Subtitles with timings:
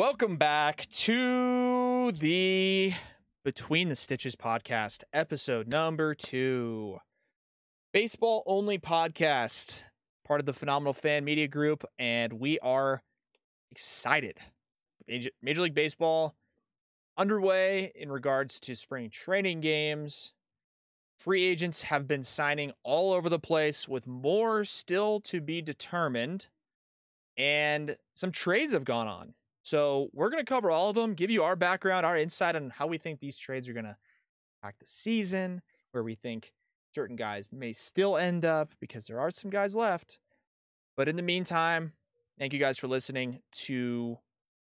[0.00, 2.94] Welcome back to the
[3.44, 7.00] Between the Stitches podcast, episode number two.
[7.92, 9.82] Baseball only podcast,
[10.26, 13.02] part of the Phenomenal Fan Media Group, and we are
[13.70, 14.38] excited.
[15.06, 16.34] Major, League Baseball
[17.18, 20.32] underway in regards to spring training games.
[21.18, 26.46] Free agents have been signing all over the place, with more still to be determined.
[27.36, 29.34] And some trades have gone on.
[29.70, 32.70] So we're going to cover all of them, give you our background, our insight on
[32.70, 33.96] how we think these trades are going to
[34.60, 35.62] impact the season,
[35.92, 36.52] where we think
[36.92, 40.18] certain guys may still end up because there are some guys left.
[40.96, 41.92] But in the meantime,
[42.36, 44.18] thank you guys for listening to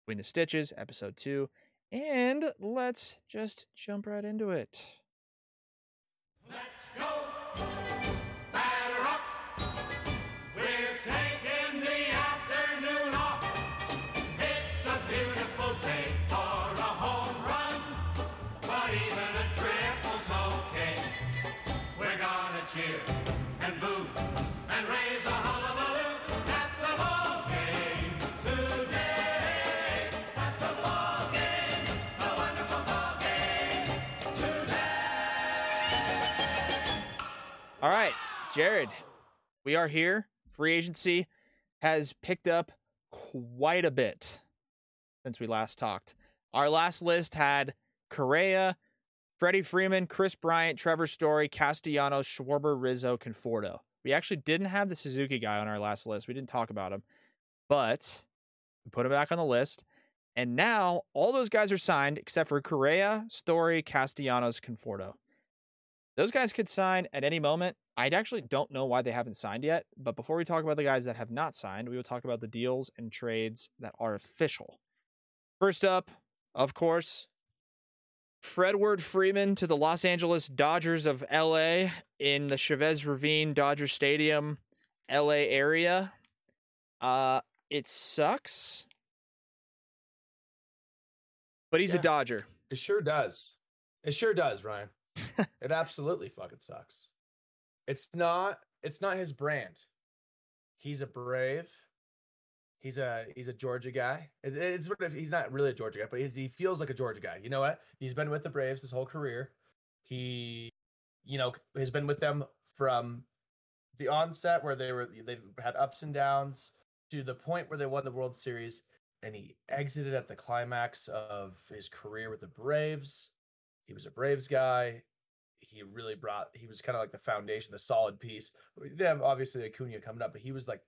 [0.06, 1.50] Between the Stitches, episode two.
[1.92, 4.98] And let's just jump right into it.
[6.52, 8.14] Let's go.
[38.54, 38.90] Jared,
[39.66, 40.28] we are here.
[40.48, 41.26] Free agency
[41.82, 42.72] has picked up
[43.12, 44.42] quite a bit
[45.26, 46.14] since we last talked.
[46.54, 47.74] Our last list had
[48.12, 48.78] Correa,
[49.40, 53.80] Freddie Freeman, Kris Bryant, Trevor Story, Castellanos, Schwarber, Rizzo, Conforto.
[54.06, 56.28] We actually didn't have the Suzuki guy on our last list.
[56.28, 57.02] We didn't talk about him,
[57.68, 58.24] but
[58.86, 59.84] we put him back on the list.
[60.36, 65.14] And now all those guys are signed except for Correa, Story, Castellanos, Conforto.
[66.18, 67.78] Those guys could sign at any moment.
[67.96, 69.86] I actually don't know why they haven't signed yet.
[69.98, 72.42] But before we talk about the guys that have not signed, we will talk about
[72.42, 74.80] the deals and trades that are official.
[75.60, 76.10] First up,
[76.56, 77.28] of course,
[78.44, 81.90] Fredward Freeman to the Los Angeles Dodgers of LA
[82.20, 84.58] in the Chavez Ravine Dodger Stadium,
[85.10, 86.14] LA area.
[87.00, 88.86] Uh, it sucks,
[91.72, 92.46] but he's a Dodger.
[92.70, 93.54] It sure does.
[94.04, 94.90] It sure does, Ryan.
[95.62, 97.10] it absolutely fucking sucks.
[97.88, 99.76] It's not it's not his brand.
[100.78, 101.70] He's a brave.
[102.80, 104.30] He's a he's a Georgia guy.
[104.44, 106.94] It, it's sort of he's not really a Georgia guy, but he feels like a
[106.94, 107.40] Georgia guy.
[107.42, 107.80] You know what?
[108.00, 109.52] He's been with the Braves his whole career.
[110.02, 110.70] He,
[111.24, 112.44] you know, has been with them
[112.76, 113.24] from
[113.98, 116.72] the onset where they were they've had ups and downs
[117.12, 118.82] to the point where they won the World Series,
[119.22, 123.30] and he exited at the climax of his career with the Braves.
[123.88, 125.04] He was a Braves guy.
[125.70, 126.48] He really brought.
[126.54, 128.52] He was kind of like the foundation, the solid piece.
[128.96, 130.82] They have obviously Acuna coming up, but he was like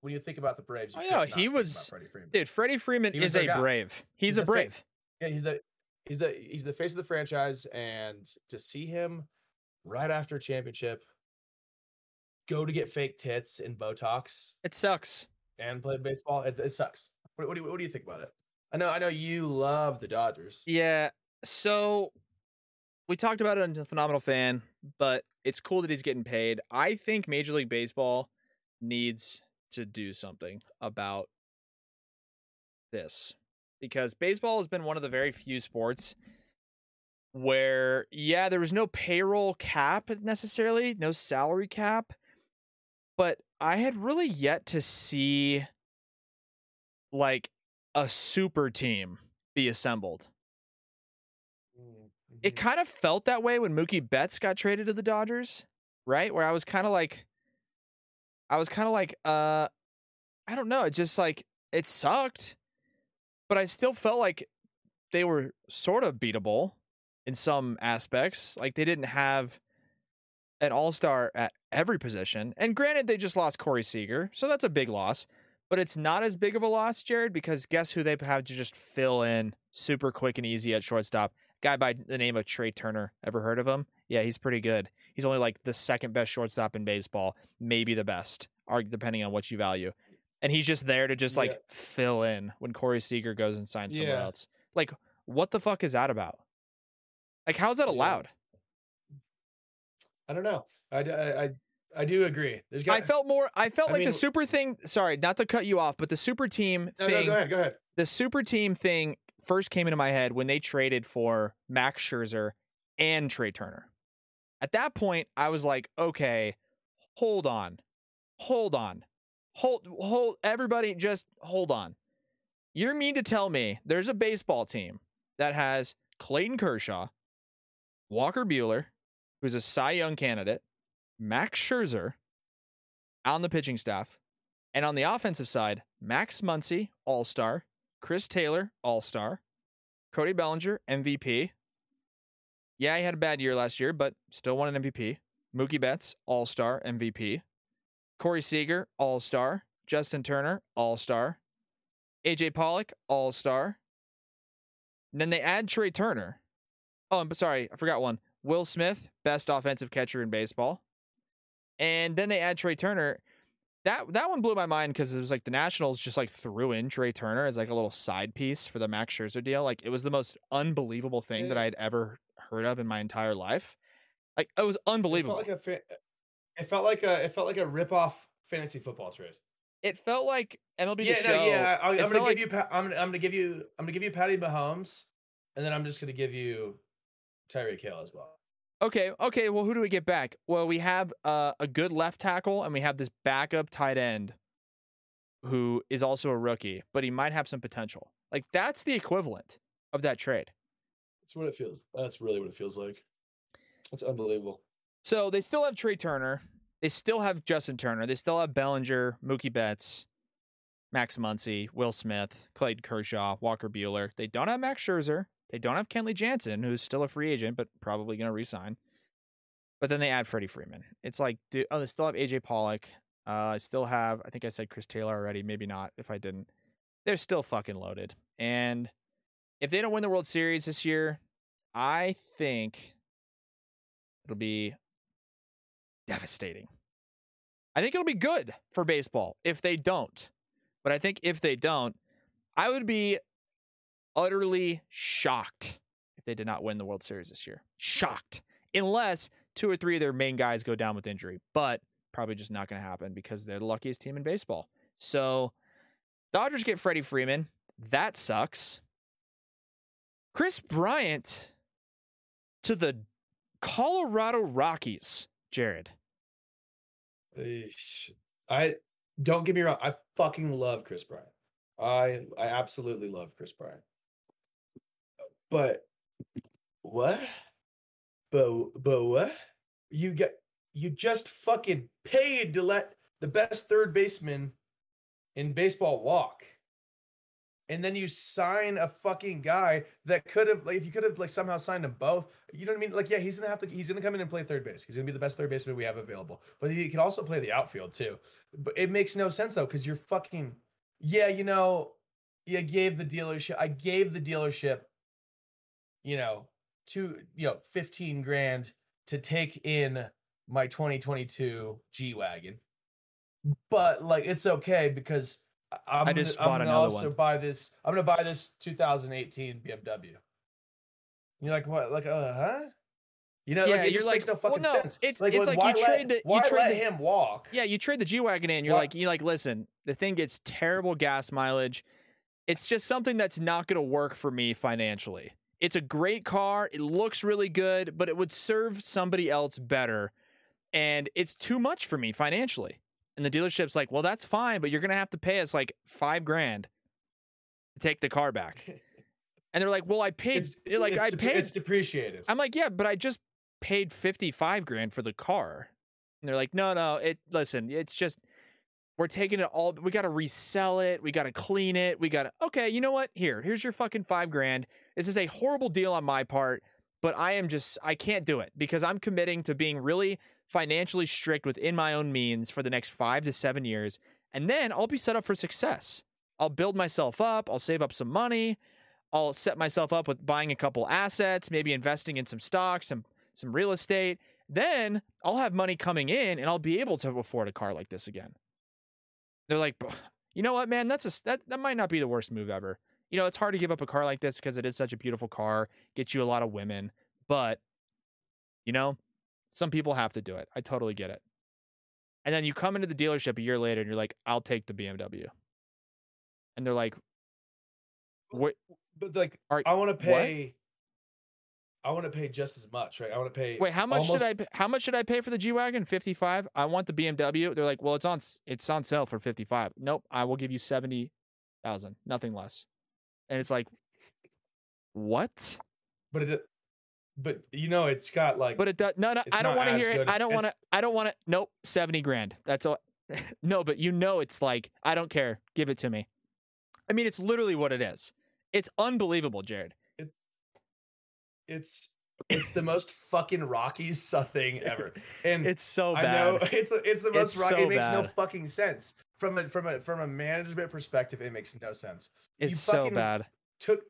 [0.00, 0.94] when you think about the Braves.
[0.96, 2.30] You Oh, yeah, he was- Freddie Freeman.
[2.32, 3.60] Dude, Freddie Freeman is a guy.
[3.60, 4.04] brave.
[4.16, 4.82] He's, He's a brave.
[5.20, 5.60] Yeah, he's the
[6.06, 9.24] he's the he's the face of the franchise, and to see him
[9.84, 11.04] right after a championship
[12.48, 15.26] go to get fake tits and Botox It sucks.
[15.58, 17.10] and play baseball, it, it sucks.
[17.36, 18.32] What, what do you what do you think about it?
[18.72, 20.62] I know I know you love the Dodgers.
[20.66, 21.10] Yeah.
[21.44, 22.12] So
[23.12, 24.62] we talked about it on the Phenomenal Fan,
[24.98, 26.60] but it's cool that he's getting paid.
[26.70, 28.30] I think Major League Baseball
[28.80, 29.42] needs
[29.72, 31.28] to do something about
[32.90, 33.34] this
[33.82, 36.14] because baseball has been one of the very few sports
[37.32, 42.14] where, yeah, there was no payroll cap necessarily, no salary cap,
[43.18, 45.66] but I had really yet to see
[47.12, 47.50] like
[47.94, 49.18] a super team
[49.54, 50.28] be assembled.
[52.42, 55.64] It kind of felt that way when Mookie Betts got traded to the Dodgers,
[56.06, 56.34] right?
[56.34, 57.24] Where I was kind of like,
[58.50, 59.68] I was kind of like, uh,
[60.48, 60.82] I don't know.
[60.82, 62.56] It just like, it sucked,
[63.48, 64.48] but I still felt like
[65.12, 66.72] they were sort of beatable
[67.26, 68.56] in some aspects.
[68.58, 69.60] Like they didn't have
[70.60, 72.54] an all star at every position.
[72.56, 75.26] And granted, they just lost Corey Seager, so that's a big loss.
[75.70, 78.54] But it's not as big of a loss, Jared, because guess who they have to
[78.54, 81.32] just fill in super quick and easy at shortstop?
[81.62, 83.12] Guy by the name of Trea Turner.
[83.24, 83.86] Ever heard of him?
[84.08, 84.90] Yeah, he's pretty good.
[85.14, 88.48] He's only like the second best shortstop in baseball, maybe the best,
[88.88, 89.92] depending on what you value.
[90.42, 91.56] And he's just there to just like Yeah.
[91.68, 94.24] fill in when Corey Seager goes and signs somewhere Yeah.
[94.24, 94.48] else.
[94.74, 94.90] Like,
[95.26, 96.40] what the fuck is that about?
[97.46, 98.28] Like, how's that allowed?
[100.28, 100.66] I don't know.
[100.90, 101.50] I I
[101.94, 102.62] I do agree.
[102.70, 103.50] There's got I felt more.
[103.54, 104.78] I felt I like the super thing.
[104.84, 107.26] Sorry, not to cut you off, but the super team no, thing.
[107.26, 107.76] no, go ahead, go ahead.
[107.96, 112.52] the super team thing first came into my head when they traded for Max Scherzer
[112.98, 113.88] and Trea Turner.
[114.60, 116.56] At that point, I was like, okay,
[117.16, 117.80] hold on,
[118.38, 119.04] hold on,
[119.54, 121.96] hold, hold, everybody, just hold on.
[122.74, 125.00] You're mean to tell me there's a baseball team
[125.38, 127.08] that has Clayton Kershaw,
[128.08, 128.86] Walker Buehler,
[129.40, 130.62] who's a Cy Young candidate,
[131.18, 132.14] Max Scherzer
[133.24, 134.18] on the pitching staff,
[134.72, 137.64] and on the offensive side, Max Muncy, All Star,
[138.02, 139.40] Chris Taylor, All Star,
[140.12, 141.50] Cody Bellinger, MVP.
[142.78, 145.18] Yeah, he had a bad year last year, but still won an MVP.
[145.56, 147.42] Mookie Betts, All Star, MVP.
[148.18, 149.64] Corey Seager, All Star.
[149.86, 151.38] Justin Turner, All Star.
[152.26, 153.78] AJ Pollock, All Star.
[155.12, 156.40] Then they add Trea Turner.
[157.10, 158.18] Oh, I'm sorry, I forgot one.
[158.42, 160.82] Will Smith, best offensive catcher in baseball.
[161.78, 163.18] And then they add Trea Turner.
[163.84, 166.70] That that one blew my mind because it was like the Nationals just like threw
[166.72, 169.64] in Trea Turner as like a little side piece for the Max Scherzer deal.
[169.64, 172.20] Like it was the most unbelievable thing that I had ever
[172.50, 173.76] heard of in my entire life.
[174.36, 175.40] Like it was unbelievable.
[175.40, 178.78] It felt like a it felt like a it felt like a rip off fantasy
[178.78, 179.32] football trade.
[179.82, 181.78] it felt like MLB yeah, no, yeah.
[181.82, 182.62] I, I'm gonna give like- you.
[182.70, 183.64] I'm gonna, I'm gonna give you.
[183.78, 185.04] I'm gonna give you Patty Mahomes,
[185.56, 186.76] and then I'm just gonna give you
[187.52, 188.30] Tyreek Hill as well.
[188.82, 189.48] Okay, okay.
[189.48, 190.34] Well, who do we get back?
[190.48, 194.34] Well, we have uh, a good left tackle, and we have this backup tight end
[195.44, 198.10] who is also a rookie, but he might have some potential.
[198.32, 199.58] Like that's the equivalent
[199.92, 200.50] of that trade.
[201.22, 201.84] That's what it feels.
[201.94, 203.04] That's really what it feels like.
[203.90, 204.60] That's unbelievable.
[205.04, 206.42] So they still have Trea Turner.
[206.80, 208.06] They still have Justin Turner.
[208.06, 210.06] They still have Bellinger, Mookie Betts,
[210.92, 214.10] Max Muncy, Will Smith, Clayton Kershaw, Walker Buehler.
[214.16, 215.26] They don't have Max Scherzer.
[215.52, 218.78] They don't have Kenley Jansen, who's still a free agent, but probably going to resign.
[219.80, 220.84] But then they add Freddie Freeman.
[221.04, 221.38] It's like,
[221.70, 222.88] oh, they still have AJ Pollock.
[223.26, 225.42] Uh, I still have, I think I said Chris Taylor already.
[225.42, 226.48] Maybe not if I didn't.
[227.04, 228.14] They're still fucking loaded.
[228.38, 228.88] And
[229.60, 231.20] if they don't win the World Series this year,
[231.74, 232.94] I think
[234.24, 234.74] it'll be
[236.08, 236.68] devastating.
[237.74, 240.30] I think it'll be good for baseball if they don't.
[240.82, 241.96] But I think if they don't,
[242.56, 243.18] I would be
[244.16, 245.78] utterly shocked
[246.18, 247.62] if they did not win the World Series this year.
[247.76, 248.42] Shocked.
[248.74, 251.40] Unless two or three of their main guys go down with injury.
[251.54, 251.80] But
[252.12, 254.68] probably just not going to happen because they're the luckiest team in baseball.
[254.98, 255.52] So,
[256.32, 257.48] Dodgers get Freddie Freeman.
[257.90, 258.80] That sucks.
[260.34, 261.52] Kris Bryant
[262.62, 262.98] to the
[263.60, 265.90] Colorado Rockies, Jared.
[268.48, 268.76] I
[269.22, 269.78] don't get me wrong.
[269.82, 271.28] I fucking love Kris Bryant.
[271.78, 273.80] I I absolutely love Kris Bryant.
[275.52, 275.86] But
[276.80, 277.20] what?
[278.32, 279.36] But but what?
[279.90, 280.36] You get
[280.72, 284.52] you just fucking paid to let the best third baseman
[285.36, 286.42] in baseball walk.
[287.68, 291.18] And then you sign a fucking guy that could have like if you could have
[291.18, 292.92] like somehow signed them both, you know what I mean?
[292.92, 294.82] Like, yeah, he's gonna have to he's gonna come in and play third base.
[294.82, 296.42] He's gonna be the best third baseman we have available.
[296.62, 298.18] But he can also play the outfield too.
[298.56, 300.56] But it makes no sense though, because you're fucking
[300.98, 301.92] yeah, you know,
[302.46, 304.80] you gave the dealership I gave the dealership,
[306.04, 306.46] you know,
[306.86, 308.72] two, you know, 15 grand
[309.06, 310.04] to take in
[310.48, 312.58] my 2022 G Wagon.
[313.70, 315.38] But like it's okay because
[315.86, 317.16] I'm I just gonna, I'm gonna another also one.
[317.16, 317.70] buy this.
[317.84, 320.04] I'm gonna buy this 2018 BMW.
[320.04, 320.16] And
[321.40, 321.90] you're like, what?
[321.90, 322.60] Like, uh, huh?
[323.46, 324.98] You know, Yeah, like it you're just like, makes no well, fucking no, sense.
[325.02, 327.48] it's- like, it's like, you trade the- you why trade let the- him walk?
[327.50, 330.40] Yeah, you trade the G Wagon in, you're like, you're like, listen, the thing gets
[330.44, 331.84] terrible gas mileage.
[332.46, 335.32] It's just something that's not going to work for me financially.
[335.62, 336.68] It's a great car.
[336.72, 340.10] It looks really good, but it would serve somebody else better.
[340.72, 342.80] And it's too much for me financially.
[343.16, 345.54] And the dealership's like, well, that's fine, but you're going to have to pay us
[345.54, 346.66] like five grand
[347.74, 348.68] to take the car back.
[349.54, 350.38] And they're like, well, I paid.
[350.38, 351.36] It's, You're like, it's I paid.
[351.36, 352.24] It's depreciated.
[352.26, 353.20] I'm like, yeah, but I just
[353.60, 355.68] paid 55 grand for the car.
[356.22, 358.18] And they're like, no, no, it listen, it's just
[358.98, 362.08] we're taking it all we got to resell it, we got to clean it, we
[362.08, 363.10] got to Okay, you know what?
[363.14, 364.66] Here, here's your fucking 5 grand.
[364.96, 366.62] This is a horrible deal on my part,
[367.00, 371.06] but I am just I can't do it because I'm committing to being really financially
[371.06, 373.98] strict within my own means for the next 5 to 7 years,
[374.32, 376.02] and then I'll be set up for success.
[376.38, 378.58] I'll build myself up, I'll save up some money,
[379.12, 383.04] I'll set myself up with buying a couple assets, maybe investing in some stocks, some
[383.34, 384.18] some real estate.
[384.48, 387.88] Then I'll have money coming in and I'll be able to afford a car like
[387.88, 388.34] this again.
[389.52, 389.76] They're like,
[390.32, 390.88] you know what, man?
[390.88, 392.78] That's a that that might not be the worst move ever.
[393.10, 394.94] You know, it's hard to give up a car like this because it is such
[394.94, 396.90] a beautiful car, gets you a lot of women,
[397.28, 397.60] but
[398.64, 398.96] you know,
[399.50, 400.48] some people have to do it.
[400.56, 401.20] I totally get it.
[402.24, 404.64] And then you come into the dealership a year later and you're like, I'll take
[404.64, 405.26] the BMW.
[406.56, 406.94] And they're like,
[408.30, 408.54] what?
[408.98, 410.54] but like, Are- I want to pay.
[411.84, 413.10] I want to pay just as much, right?
[413.10, 413.58] I want to pay.
[413.60, 414.34] Wait, how much almost- should I?
[414.34, 415.84] pa- How much should I pay for the G wagon?
[415.84, 416.46] Fifty five.
[416.54, 417.54] I want the BMW.
[417.54, 418.20] They're like, well, it's on.
[418.46, 419.72] It's on sale for fifty five.
[419.76, 420.04] Nope.
[420.10, 421.10] I will give you seventy
[421.64, 422.66] thousand, nothing less.
[423.28, 423.66] And it's like,
[424.92, 425.58] what?
[426.12, 426.42] But it,
[427.16, 428.56] but you know, it's got like.
[428.56, 428.92] But it does.
[428.96, 430.08] No, no, I don't want to hear it.
[430.08, 430.54] I don't want to.
[430.72, 431.14] I don't want to.
[431.26, 432.36] Nope, seventy grand.
[432.44, 432.78] That's all.
[433.42, 435.40] no, but you know, it's like I don't care.
[435.54, 436.06] Give it to me.
[436.88, 438.12] I mean, it's literally what it is.
[438.52, 439.74] It's unbelievable, Jared.
[441.52, 441.88] It's
[442.28, 444.92] it's the most fucking Rockies thing ever,
[445.24, 446.14] and It's so I bad.
[446.34, 447.54] know it's it's the most It's Rocky.
[447.54, 451.20] so it makes no fucking sense from a from a from a management perspective.
[451.22, 452.10] It makes no sense.
[452.38, 453.26] You It's so fucking bad.
[453.60, 453.82] Took,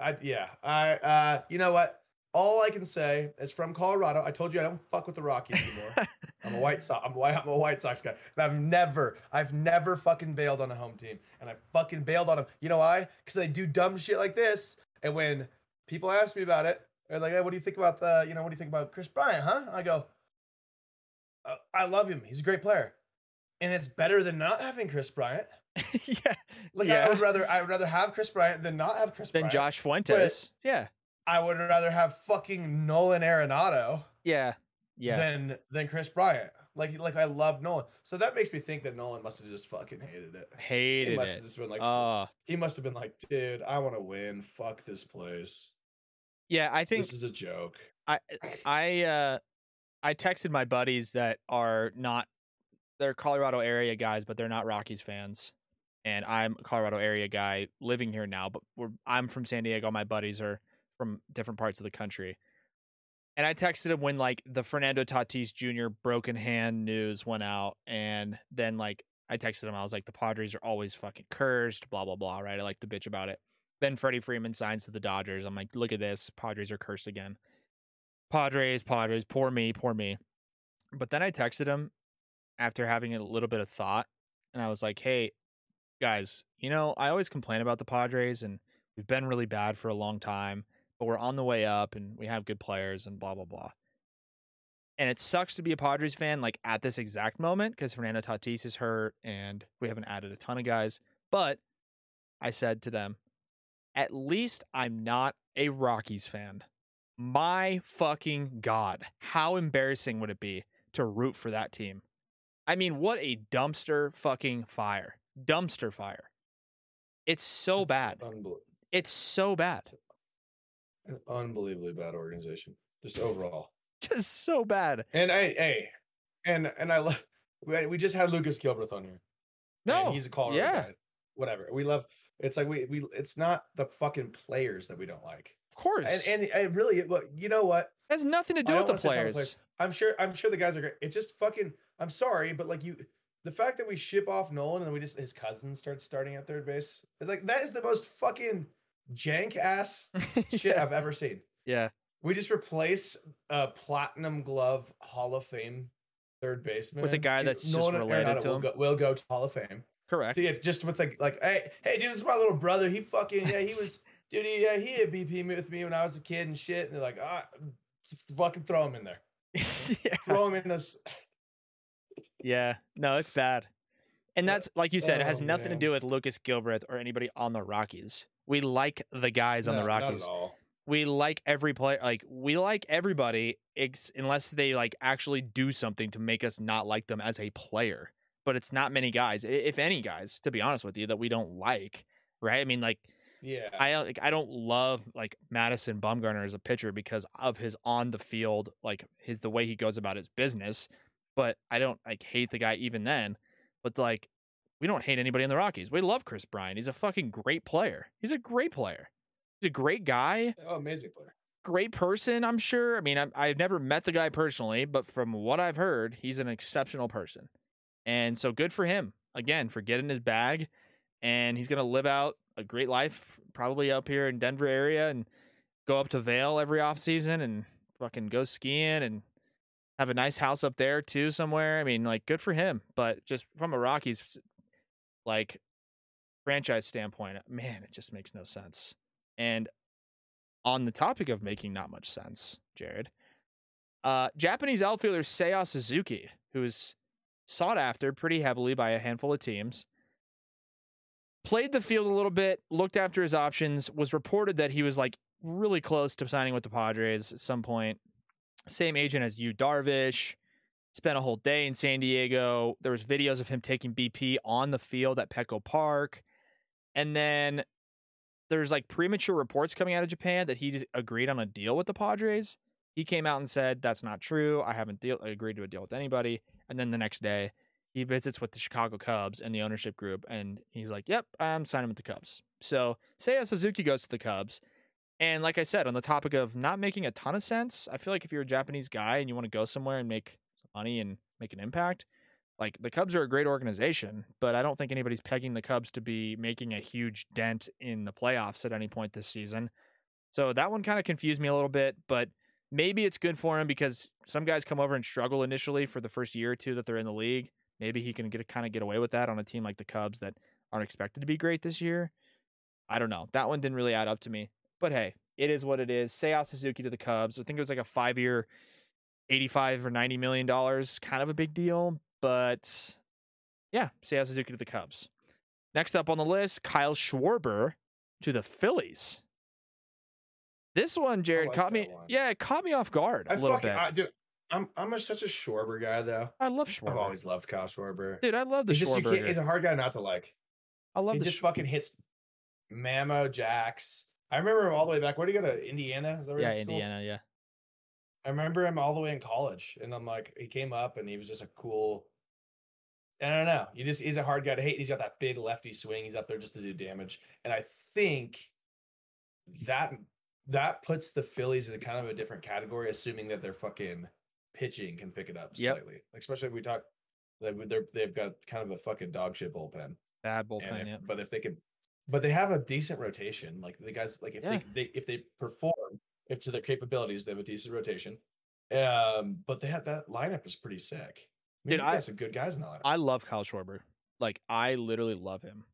[0.00, 0.48] I yeah.
[0.62, 2.00] I uh, you know what?
[2.34, 4.22] All I can say is from Colorado.
[4.24, 6.06] I told you I don't fuck with the Rockies anymore.
[6.44, 7.04] I'm a White Sox.
[7.06, 7.36] I'm a White.
[7.36, 8.14] I'm a White Sox guy.
[8.36, 12.30] And I've never, I've never fucking bailed on a home team, and I fucking bailed
[12.30, 12.46] on them.
[12.60, 13.06] You know why?
[13.18, 14.76] Because they do dumb shit like this.
[15.02, 15.46] And when
[15.86, 18.24] people ask me about it, they're like, "Hey, what do you think about the?
[18.28, 19.44] You know, what do you think about Kris Bryant?
[19.44, 20.06] Huh?" I go,
[21.44, 22.22] uh, "I love him.
[22.24, 22.92] He's a great player,
[23.60, 25.46] and it's better than not having Kris Bryant.
[26.04, 26.34] yeah.
[26.74, 27.06] Like Yeah.
[27.06, 29.52] I would rather, I would rather have Kris Bryant than not have Kris Then Bryant.
[29.52, 30.50] Josh Fuentes.
[30.64, 30.88] yeah.
[31.26, 34.54] I would rather have fucking Nolan Arenado." Yeah.
[34.96, 35.16] Yeah.
[35.16, 36.50] than than Kris Bryant.
[36.74, 37.86] Like like I love Nolan.
[38.02, 40.48] So that makes me think that Nolan must have just fucking hated it.
[40.58, 43.78] He Hated must have just been like Oh, he must have been like, dude, I
[43.78, 44.42] want to win.
[44.42, 45.70] Fuck this place.
[46.48, 46.70] yeah.
[46.72, 47.78] I think This is a joke.
[48.06, 48.18] I
[48.64, 49.38] I uh
[50.02, 52.26] I texted my buddies that are not
[52.98, 55.52] they're Colorado area guys, but they're not Rockies fans.
[56.04, 59.90] And I'm a Colorado area guy living here now, but we're I'm from San Diego.
[59.90, 60.60] My buddies are
[60.96, 62.38] from different parts of the country.
[63.36, 65.88] And I texted him when like the Fernando Tatis Jr.
[66.02, 70.12] broken hand news went out, and then like I texted him, I was like, the
[70.12, 72.40] Padres are always fucking cursed, blah blah blah.
[72.40, 72.60] Right?
[72.60, 73.40] I like to bitch about it.
[73.80, 75.44] Then Freddie Freeman signs to the Dodgers.
[75.44, 77.36] I'm like, look at this, Padres are cursed again.
[78.30, 80.18] Padres, Padres, poor me, poor me.
[80.92, 81.90] But then I texted him
[82.58, 84.06] after having a little bit of thought,
[84.54, 85.32] and I was like, hey,
[86.00, 88.60] guys, you know, I always complain about the Padres, and
[88.96, 90.64] we've been really bad for a long time,
[91.02, 93.70] but we're on the way up, and we have good players, and blah, blah, blah.
[94.96, 98.20] And it sucks to be a Padres fan like at this exact moment because Fernando
[98.20, 101.00] Tatis is hurt and we haven't added a ton of guys.
[101.32, 101.58] But
[102.40, 103.16] I said to them,
[103.96, 106.62] at least I'm not a Rockies fan.
[107.16, 109.02] My fucking God.
[109.18, 112.02] How embarrassing would it be to root for that team?
[112.68, 115.16] I mean, what a dumpster fucking fire.
[115.42, 116.30] Dumpster fire.
[117.26, 118.20] It's so It's bad.
[118.20, 118.58] unbel-
[118.92, 119.90] It's so bad.
[121.06, 123.70] An unbelievably bad organization, just overall.
[124.00, 125.04] Just so bad.
[125.12, 125.88] And I, hey,
[126.44, 127.22] and and I love.
[127.64, 129.20] We we just had Lucas Gilbreath on here.
[129.86, 130.06] No.
[130.06, 130.82] and he's a Colorado yeah.
[130.82, 130.94] guy.
[131.34, 131.68] Whatever.
[131.72, 132.04] We love.
[132.40, 133.04] It's like we we.
[133.16, 135.54] It's not the fucking players that we don't like.
[135.70, 136.28] Of course.
[136.28, 137.92] And and I really, look, you know what?
[138.10, 139.56] it has nothing to do with the don't wanna say something players.
[139.78, 140.14] I'm sure.
[140.18, 140.94] I'm sure the guys are great.
[141.00, 141.72] It's just fucking.
[141.98, 142.96] I'm sorry, but like you,
[143.44, 146.46] the fact that we ship off Nolan and we just his cousin starts starting at
[146.46, 147.04] third base.
[147.20, 148.66] It's like that is the most fucking
[149.14, 150.10] jank ass
[150.54, 150.76] shit.
[150.76, 151.40] I've ever seen.
[151.64, 151.88] yeah.
[152.24, 153.16] We just replace
[153.50, 155.90] a platinum glove Hall of Fame
[156.40, 158.60] third baseman With a guy that's just Nolan related to will him.
[158.62, 159.82] Go, will go to Hall of Fame.
[160.08, 160.38] Correct.
[160.38, 162.88] Yeah, just with like like hey hey dude, this is my little brother.
[162.88, 163.98] He fucking yeah he was
[164.30, 166.86] dude he yeah he had BP with me when I was a kid and shit.
[166.86, 167.44] And they're like ah,
[168.36, 169.20] fucking throw him in there.
[169.54, 170.14] yeah.
[170.24, 170.96] Throw him in this.
[172.42, 172.76] Yeah.
[172.96, 173.66] No, it's bad.
[174.36, 176.98] And that's like you said, it has Oh, nothing to do with Lucas Gilbreath or
[176.98, 178.26] anybody on the Rockies.
[178.46, 180.26] We like the guys on the No, at Rockies.
[180.84, 181.98] We like every player.
[182.02, 186.86] Like we like everybody, ex- unless they like actually do something to make us not
[186.86, 188.10] like them as a player.
[188.44, 191.28] But it's not many guys, if any guys, to be honest with you, that we
[191.28, 192.04] don't like.
[192.40, 192.60] Right?
[192.60, 192.98] I mean, like
[193.40, 193.68] Yeah.
[193.78, 198.10] I like I don't love like Madison Bumgarner as a pitcher because of his on
[198.10, 200.88] the field like his the way he goes about his business,
[201.36, 203.38] but I don't like hate the guy even then.
[203.84, 204.28] But like
[204.82, 205.92] we don't hate anybody in the Rockies.
[205.92, 206.76] We love Kris Bryant.
[206.76, 208.10] He's a fucking great player.
[208.20, 209.10] He's a great player.
[209.60, 211.36] He's a great guy, oh, amazing player.
[211.64, 212.42] great person.
[212.42, 212.96] I'm sure.
[212.96, 216.40] I mean, I'm, I've never met the guy personally, but from what I've heard, he's
[216.40, 217.48] an exceptional person.
[218.04, 220.66] And so good for him again for getting his bag,
[221.22, 225.30] and he's gonna live out a great life probably up here in Denver area and
[225.86, 227.66] go up to Vail every off season and
[228.00, 229.22] fucking go skiing and
[230.00, 231.78] have a nice house up there too somewhere.
[231.78, 234.38] I mean, like good for him, but just from a Rockies
[235.24, 235.60] like
[236.44, 238.94] franchise standpoint, man, it just makes no sense.
[239.38, 239.68] And
[240.64, 243.10] on the topic of making not much sense, Jared,
[244.04, 246.94] uh, Japanese outfielder Seiya Suzuki, who is
[247.46, 249.86] sought after pretty heavily by a handful of teams,
[251.44, 254.98] played the field a little bit, looked after his options, was reported that he was
[254.98, 257.98] like really close to signing with the Padres at some point.
[258.68, 260.34] Same agent as Yu Darvish.
[260.92, 262.76] Spent a whole day in San Diego.
[262.80, 266.22] There was videos of him taking BP on the field at Petco Park.
[266.94, 267.62] And then
[268.50, 271.86] there's like premature reports coming out of Japan that he agreed on a deal with
[271.86, 272.58] the Padres.
[272.94, 274.62] He came out and said that's not true.
[274.62, 276.42] I haven't deal- agreed to a deal with anybody.
[276.68, 277.52] And then the next day,
[277.92, 281.64] he visits with the Chicago Cubs and the ownership group, and he's like, "Yep, I'm
[281.64, 284.60] signing with the Cubs." So Seiya Suzuki goes to the Cubs,
[285.20, 287.98] and like I said, on the topic of not making a ton of sense, I
[287.98, 290.38] feel like if you're a Japanese guy and you want to go somewhere and make
[290.74, 292.04] money and make an impact,
[292.58, 295.90] like the Cubs are a great organization, but I don't think anybody's pegging the Cubs
[295.92, 299.70] to be making a huge dent in the playoffs at any point this season.
[300.30, 302.28] So that one kind of confused me a little bit, but
[302.70, 306.08] maybe it's good for him because some guys come over and struggle initially for the
[306.08, 307.50] first year or two that they're in the league.
[307.80, 309.84] Maybe he can get kind of get away with that on a team like the
[309.84, 310.34] Cubs that
[310.72, 312.12] aren't expected to be great this year.
[312.88, 313.28] I don't know.
[313.32, 314.50] That one didn't really add up to me.
[314.80, 316.12] But hey, it is what it is.
[316.12, 317.38] Seiya Suzuki to the Cubs.
[317.38, 318.46] I think it was like a five year,
[319.30, 320.98] 85 or 90 million dollars.
[320.98, 321.98] Kind of a big deal.
[322.20, 322.96] But
[323.72, 325.08] yeah, Seiya Suzuki to the Cubs.
[325.74, 327.74] Next up on the list, Kyle Schwarber
[328.22, 329.22] to the Phillies.
[330.74, 331.88] This one, Jared, like caught me.
[331.90, 332.04] one.
[332.08, 333.78] Yeah, it caught me off guard a I little fucking, bit.
[333.78, 334.08] I, dude,
[334.50, 336.30] I'm I'm a, such a Schwarber guy though.
[336.40, 336.90] I love Schwarber.
[336.90, 338.20] I've always loved Kyle Schwarber.
[338.20, 339.14] Dude, I love the he's just Schwarber.
[339.14, 340.34] can't, he's a hard guy not to like.
[340.94, 341.92] I love he just fucking hits
[342.72, 344.06] Mamo Jacks.
[344.30, 345.18] I remember him all the way back.
[345.18, 346.18] Where did he go to Indiana?
[346.20, 346.54] Is that where yeah?
[346.54, 347.02] Indiana.
[347.02, 347.18] Yeah,
[348.24, 351.08] I remember him all the way in college, and I'm like, he came up and
[351.08, 352.06] he was just a cool.
[353.22, 353.66] I don't know.
[353.74, 354.78] He just he's a hard guy to hate.
[354.78, 356.04] He's got that big lefty swing.
[356.04, 357.64] He's up there just to do damage, and I
[357.94, 358.38] think
[359.66, 359.92] that
[360.48, 364.06] that puts the Phillies in a kind of a different category, assuming that their fucking
[364.54, 365.76] pitching can pick it up Yep.
[365.76, 366.02] slightly.
[366.12, 366.82] Like especially if we talk,
[367.40, 369.94] like they're they've got kind of a fucking dog shit bullpen.
[370.22, 370.80] bad bullpen.
[370.82, 371.56] if, Yeah, But if they can,
[372.08, 373.60] but they have a decent rotation.
[373.60, 374.58] Like the guys, like if Yeah.
[374.58, 375.72] they, they if they perform,
[376.32, 378.18] if to their capabilities, they have a decent rotation.
[378.74, 381.28] Um, but they have that lineup is pretty sick.
[381.64, 382.80] I mean, Dude, I- some good guys in that lineup.
[382.84, 383.80] I love Kyle Schwarber.
[384.18, 385.64] Like I literally love him.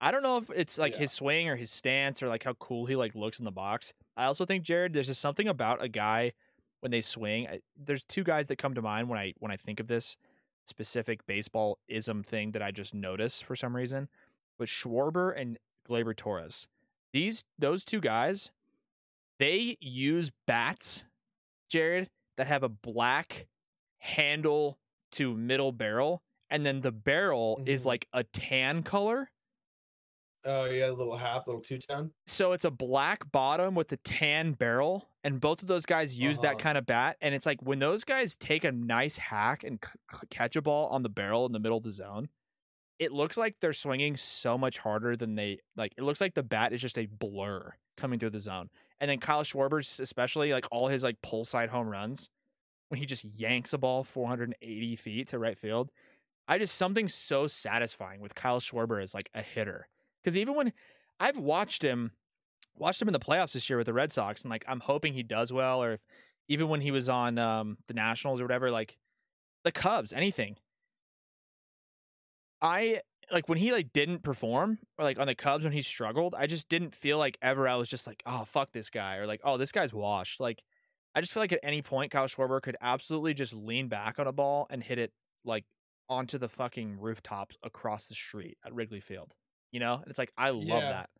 [0.00, 1.00] I don't know if it's like Yeah.
[1.00, 3.94] his swing or his stance or like how cool he like looks in the box.
[4.16, 6.32] I also think Jared, there's just something about a guy
[6.80, 7.46] when they swing.
[7.48, 10.16] I, there's two guys that come to mind when I when I think of this
[10.64, 14.08] specific baseball ism thing that I just notice for some reason.
[14.58, 16.66] But Schwarber and Gleyber Torres,
[17.12, 18.50] these those two guys,
[19.38, 21.04] they use bats,
[21.70, 23.46] Jared, that have a black
[23.98, 24.78] handle
[25.12, 27.86] to middle barrel, and then the barrel is Mhm.
[27.86, 29.30] like a tan color.
[30.48, 32.12] oh yeah, a little half, little two tone.
[32.26, 36.38] So it's a black bottom with a tan barrel, and both of those guys use
[36.38, 36.58] that Uh-huh.
[36.60, 37.16] kind of bat.
[37.20, 40.62] And it's like when those guys take a nice hack and c- c- catch a
[40.62, 42.28] ball on the barrel in the middle of the zone,
[43.00, 45.92] it looks like they're swinging so much harder than they like.
[45.96, 48.70] It looks like the bat is just a blur coming through the zone.
[49.00, 52.30] And then Kyle Schwarber's, especially like all his like pull side home runs,
[52.88, 55.90] when he just yanks a ball 480 feet to right field.
[56.48, 59.88] I just something so satisfying with Kyle Schwarber as like a hitter.
[60.22, 60.72] Because even when
[61.18, 62.12] I've watched him,
[62.74, 65.12] watched him in the playoffs this year with the Red Sox, and like I'm hoping
[65.12, 66.04] he does well, or if
[66.48, 68.96] even when he was on um, the Nationals or whatever, like
[69.64, 70.56] the Cubs, anything.
[72.62, 73.00] I
[73.32, 76.46] like when he like didn't perform or like on the Cubs when he struggled, I
[76.46, 79.40] just didn't feel like ever I was just like, oh fuck this guy or like,
[79.44, 80.40] oh this guy's washed.
[80.40, 80.62] Like
[81.14, 84.26] I just feel like at any point Kyle Schwarber could absolutely just lean back on
[84.26, 85.12] a ball and hit it
[85.44, 85.64] like
[86.08, 89.34] onto the fucking rooftops across the street at Wrigley Field.
[89.72, 89.94] You know?
[89.94, 90.90] And it's like I love Yeah.
[90.90, 91.10] that.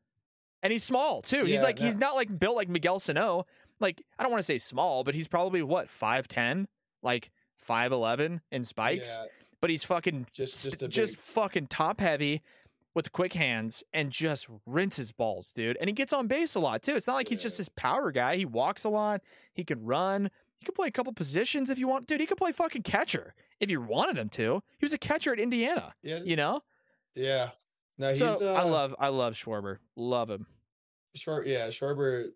[0.62, 1.44] And he's small too.
[1.44, 3.46] he's like that- he's not like built like Miguel Sano.
[3.80, 6.66] Like I don't want to say small, but he's probably what, 5'10,
[7.02, 7.30] like
[7.68, 9.26] 5'11 in spikes Yeah,
[9.60, 12.42] but he's fucking Just- just a just fucking top heavy
[12.94, 15.76] with quick hands and just rinses balls, dude.
[15.80, 16.96] And he gets on base a lot too.
[16.96, 17.60] It's not like he's just Yeah.
[17.60, 18.36] this power guy.
[18.36, 19.20] He walks a lot.
[19.52, 20.30] He can run.
[20.58, 22.20] He could play a couple positions if you want, dude.
[22.20, 24.62] He could play fucking catcher if you wanted him to.
[24.78, 26.62] He was a catcher at Indiana, yeah, you know.
[27.14, 27.50] yeah.
[27.98, 28.18] No, he's.
[28.18, 29.78] so uh, I love, I love Schwarber.
[29.96, 30.46] Love him.
[31.14, 32.28] Short, yeah, Schwarber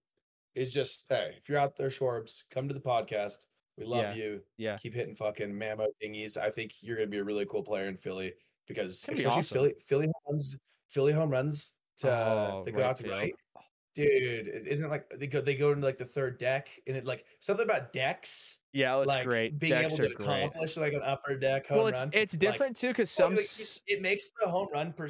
[0.54, 3.46] is just hey, if you're out there, Schwarbs, come to the podcast.
[3.80, 4.42] We love Yeah, you.
[4.58, 4.76] yeah.
[4.76, 6.36] Keep hitting fucking mammo dingies.
[6.36, 8.34] I think you're gonna be a really cool player in Philly
[8.68, 9.54] because gonna be especially awesome.
[9.56, 10.56] Philly Philly home runs
[10.88, 13.14] Philly home runs to Oh, they go right out to field.
[13.16, 13.34] right.
[13.96, 17.06] Dude, it isn't like they go they go into like the third deck and it
[17.06, 18.58] like something about decks.
[18.72, 19.58] Yeah, it's like great.
[19.58, 20.26] being Decks able are to great.
[20.44, 22.10] accomplish like an upper deck home Well, it's run.
[22.12, 23.32] it's like, different too because some.
[23.32, 25.08] it, it makes the home run per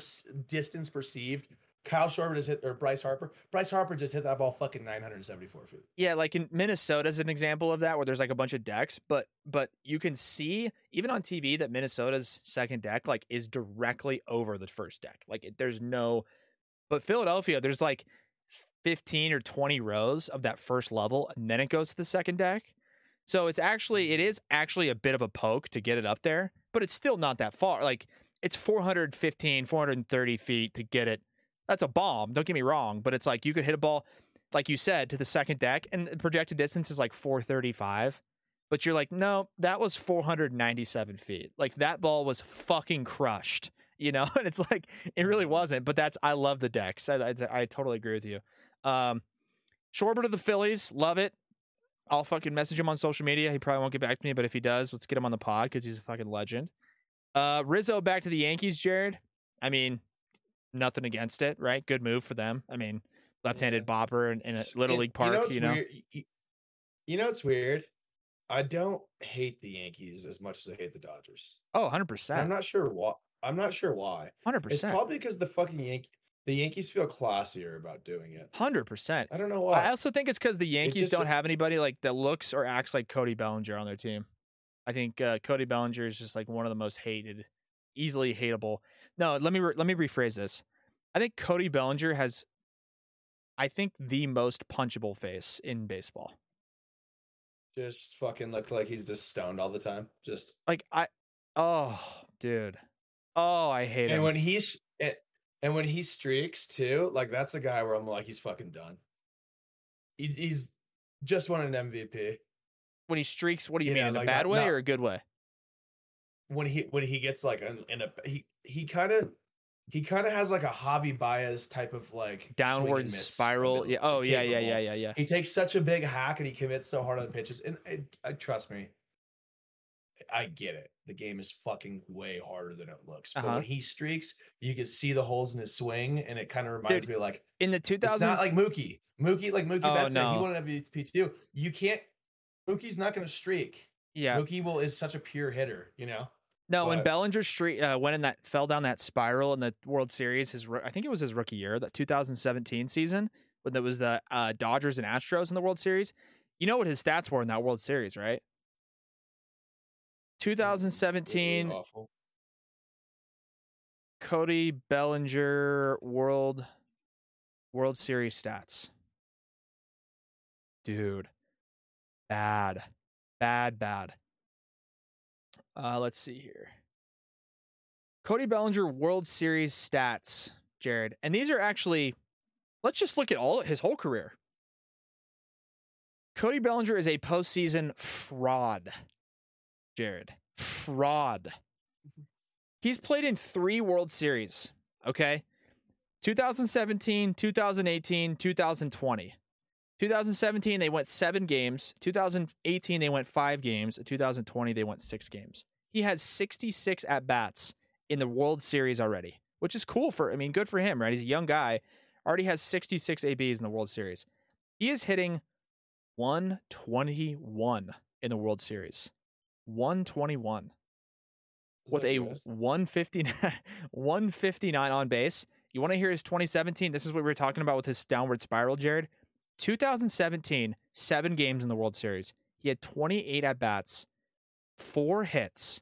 [0.48, 1.48] distance perceived.
[1.84, 3.32] Kyle Schwarber just hit or Bryce Harper.
[3.50, 5.84] Bryce Harper just hit that ball fucking 974 feet.
[5.96, 8.64] Yeah, like in Minnesota is an example of that, where there's like a bunch of
[8.64, 13.48] decks, but but you can see even on TV that Minnesota's second deck like is
[13.48, 15.24] directly over the first deck.
[15.26, 16.24] Like it, there's no,
[16.90, 18.04] but Philadelphia there's like
[18.84, 22.36] 15 or 20 rows of that first level, and then it goes to the second
[22.38, 22.74] deck.
[23.26, 26.22] So it's actually it is actually a bit of a poke to get it up
[26.22, 27.82] there, but it's still not that far.
[27.82, 28.06] Like
[28.42, 31.20] it's 415, 430 feet to get it.
[31.70, 32.32] That's a bomb.
[32.32, 34.04] Don't get me wrong, but it's like you could hit a ball,
[34.52, 38.20] like you said, to the second deck, and the projected distance is like 435.
[38.70, 41.52] But you're like, no, that was 497 feet.
[41.58, 44.26] Like that ball was fucking crushed, you know.
[44.36, 45.84] And it's like it really wasn't.
[45.84, 47.08] But that's I love the decks.
[47.08, 48.40] I, I, I totally agree with you.
[48.82, 49.22] Um,
[49.94, 51.34] Schwarber to the Phillies, love it.
[52.10, 53.52] I'll fucking message him on social media.
[53.52, 55.30] He probably won't get back to me, but if he does, let's get him on
[55.30, 56.68] the pod because he's a fucking legend.
[57.32, 59.20] Uh, Rizzo back to the Yankees, Jared.
[59.62, 60.00] I mean,
[60.72, 61.84] nothing against it, right?
[61.84, 62.62] Good move for them.
[62.68, 63.02] I mean,
[63.44, 65.72] left-handed bopper in, in a little and league park, you know.
[65.72, 65.86] weird?
[66.14, 66.24] Y-
[67.06, 67.84] You know what's weird?
[68.48, 71.56] I don't hate the Yankees as much as I hate the Dodgers.
[71.74, 73.12] Oh, 100 And I'm not sure why.
[73.42, 74.30] I'm not sure why.
[74.46, 74.72] 100%.
[74.72, 76.10] It's probably because the fucking Yankee,
[76.46, 78.50] the Yankees feel classier about doing it.
[78.54, 79.28] hundred percent.
[79.32, 79.84] I don't know why.
[79.84, 82.64] I also think it's because the Yankees don't a- have anybody like that looks or
[82.64, 84.26] acts like Cody Bellinger on their team.
[84.86, 87.44] I think uh, Cody Bellinger is just like one of the most hated,
[87.94, 88.78] easily hateable.
[89.20, 90.62] No, let me re- let me rephrase this.
[91.14, 92.42] I think Cody Bellinger has,
[93.58, 96.32] I think, the most punchable face in baseball.
[97.76, 100.06] just fucking looks like he's just stoned all the time.
[100.24, 101.06] Just Like I,
[101.54, 102.00] oh,
[102.40, 102.78] dude,
[103.36, 104.12] oh, I hate it.
[104.12, 104.22] and him.
[104.22, 105.14] when he's and,
[105.62, 108.96] and when he streaks too, like that's a guy where I'm like, he's fucking done.
[110.16, 110.68] He, he's
[111.24, 112.38] just won an MVP.
[113.08, 114.68] when he streaks, what do you, you mean know, in a bad not- way not-
[114.68, 115.20] or a good way?
[116.50, 119.30] When he when he gets like in, in a he he kind of
[119.90, 123.86] he kind of has like a Javi Baez type of like Downward miss spiral.
[123.86, 123.98] Yeah.
[124.02, 125.12] Oh yeah, yeah, yeah, yeah, yeah.
[125.16, 127.60] He takes such a big hack and he commits so hard on pitches.
[127.60, 128.88] And I, I trust me,
[130.32, 130.90] I get it.
[131.06, 133.32] The game is fucking way harder than it looks.
[133.32, 133.54] But Uh-huh.
[133.54, 136.72] when he streaks, you can see the holes in his swing, and it kind of
[136.74, 139.00] reminds me like In the it's 2000, not like Mookie.
[139.20, 140.34] Mookie, like Mookie Oh, Betts, said, no.
[140.34, 141.30] he won an MVP too.
[141.52, 142.00] You can't.
[142.68, 143.88] Mookie's not going to streak.
[144.14, 144.36] yeah.
[144.38, 145.92] Mookie will is such a pure hitter.
[145.96, 146.28] You know.
[146.70, 150.12] No, when Bellinger Street uh, went in that fell down that spiral in the World
[150.12, 153.28] Series, his I think it was his rookie year, that 2017 season,
[153.62, 156.12] when there was the uh, Dodgers and Astros in the World Series.
[156.60, 158.40] You know what his stats were in that World Series, right?
[160.38, 162.08] 2017 Awful.
[164.20, 166.64] Cody Bellinger World
[167.72, 168.90] World Series stats.
[170.84, 171.28] Dude.
[172.28, 172.82] Bad.
[173.40, 174.14] Bad, bad.
[175.82, 176.68] Uh let's see here.
[178.24, 181.16] Cody Bellinger World Series stats, Jared.
[181.22, 182.14] And these are actually
[182.82, 184.34] let's just look at all his whole career.
[186.36, 188.90] Cody Bellinger is a postseason fraud.
[189.96, 190.34] Jared.
[190.56, 191.52] Fraud.
[192.82, 194.72] He's played in three World Series.
[195.06, 195.42] Okay.
[196.22, 199.34] 2017, 2018, 2020.
[199.98, 201.94] 2017, they went seven games.
[202.00, 203.98] 2018, they went five games.
[204.04, 205.64] 2020, they went six games.
[205.92, 207.74] He has 66 at bats
[208.08, 211.12] in the World Series already, which is cool for, I mean, good for him, right?
[211.12, 211.80] He's a young guy,
[212.26, 214.26] already has 66 ABs in the World Series.
[214.78, 215.40] He is hitting
[216.16, 219.10] 121 in the World Series.
[219.66, 220.64] 121
[221.86, 222.40] Is with a good?
[222.44, 223.34] 159,
[223.90, 225.46] 159 on base.
[225.72, 226.92] You want to hear his 2017?
[226.92, 229.08] This is what we were talking about with his downward spiral, Jared.
[229.58, 232.32] 2017, seven games in the World Series.
[232.58, 234.06] He had 28 at bats,
[234.80, 235.80] four hits,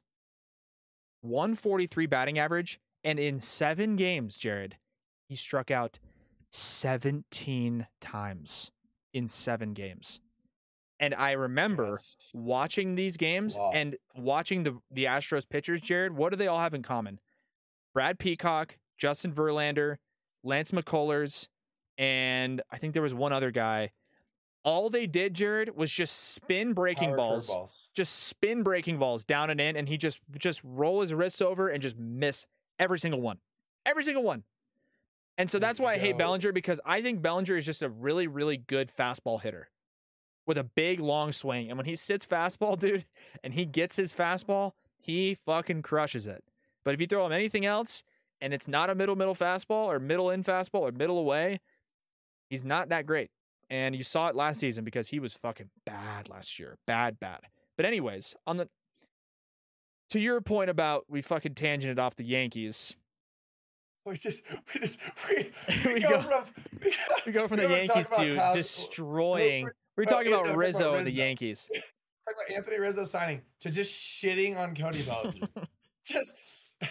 [1.21, 4.77] 143 batting average, and in seven games, Jared,
[5.27, 5.99] he struck out
[6.51, 8.71] 17 times
[9.13, 10.19] in seven games.
[10.99, 13.73] And I remember That's- watching these games lot.
[13.73, 17.19] and watching the the Astros pitchers, Jared, what do they all have in common?
[17.93, 19.97] Brad Peacock, Justin Verlander,
[20.43, 21.47] Lance McCullers,
[21.97, 23.91] and I think there was one other guy.
[24.63, 29.49] All they did, Jared, was just spin breaking power balls, just spin breaking balls down
[29.49, 32.45] and in, and he just just roll his wrists over and just miss
[32.77, 33.37] every single one,
[33.85, 34.43] every single one.
[35.37, 36.17] And so that's why I hate.
[36.17, 39.69] Bellinger because I think Bellinger is just a really, really good fastball hitter
[40.45, 41.69] with a big long swing.
[41.69, 43.05] And when he sits fastball, dude,
[43.41, 46.43] and he gets his fastball, he fucking crushes it.
[46.83, 48.03] But if you throw him anything else
[48.41, 51.61] and it's not a middle middle fastball or middle in fastball or middle away,
[52.49, 53.31] he's not that great.
[53.69, 56.77] And you saw it last season because he was fucking bad last year.
[56.87, 57.41] Bad, bad.
[57.77, 58.67] But anyways, on the
[60.09, 62.95] to your point about we fucking tangented off the Yankees.
[64.05, 65.51] We just, we just, we,
[65.85, 66.43] we, We go, go- from,
[66.83, 66.93] we,
[67.27, 69.65] We go from the Yankees to destroying.
[69.65, 71.69] we're- We're talking about about Rizzo and the Yankees.
[72.27, 75.47] about Anthony Rizzo signing to just shitting on Cody Bellinger.
[76.05, 76.33] just,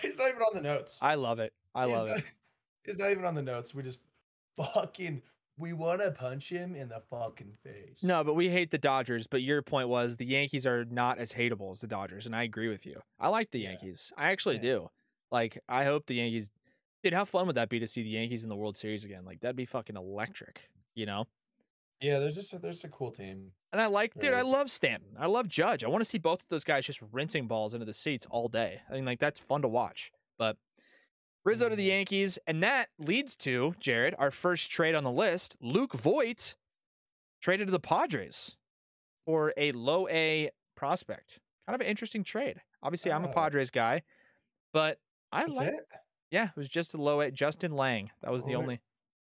[0.00, 0.98] he's not even on the notes.
[1.02, 1.52] I love it.
[1.74, 2.24] I He's love not, it.
[2.84, 3.74] He's not even on the notes.
[3.74, 4.00] We just
[4.56, 5.22] fucking,
[5.58, 8.02] we want to punch him in the fucking face.
[8.02, 9.26] No, but we hate the Dodgers.
[9.26, 12.44] But your point was the Yankees are not as hateable as the Dodgers, and I
[12.44, 13.00] agree with you.
[13.18, 13.70] I like the Yeah.
[13.70, 14.12] Yankees.
[14.16, 14.62] I actually Yeah.
[14.62, 14.90] do.
[15.30, 16.50] Like, I hope the Yankees
[17.04, 19.24] Dude, how fun would that be to see the Yankees in the World Series again?
[19.24, 21.26] Like that'd be fucking electric, you know?
[22.00, 23.52] Yeah, they're just a, there's a cool team.
[23.72, 25.10] And I like, dude, I love Stanton.
[25.16, 25.84] I love Judge.
[25.84, 28.48] I want to see both of those guys just rinsing balls into the seats all
[28.48, 28.80] day.
[28.90, 30.10] I mean, like that's fun to watch.
[30.38, 30.56] But
[31.48, 31.84] Rizzo to the.
[31.84, 35.56] Yankees, and that leads to Jared, our first trade on the list.
[35.60, 36.54] Luke Voit
[37.40, 38.56] traded to the Padres
[39.26, 41.40] for a low A prospect.
[41.66, 42.60] Kind of an interesting trade.
[42.82, 43.28] Obviously, I'm a.
[43.28, 44.02] Padres guy,
[44.72, 44.98] but
[45.32, 45.68] I like.
[45.68, 45.86] it.
[46.30, 47.30] Yeah, it was just a low A.
[47.30, 48.10] Justin Lang.
[48.22, 48.80] That was the Oh, only.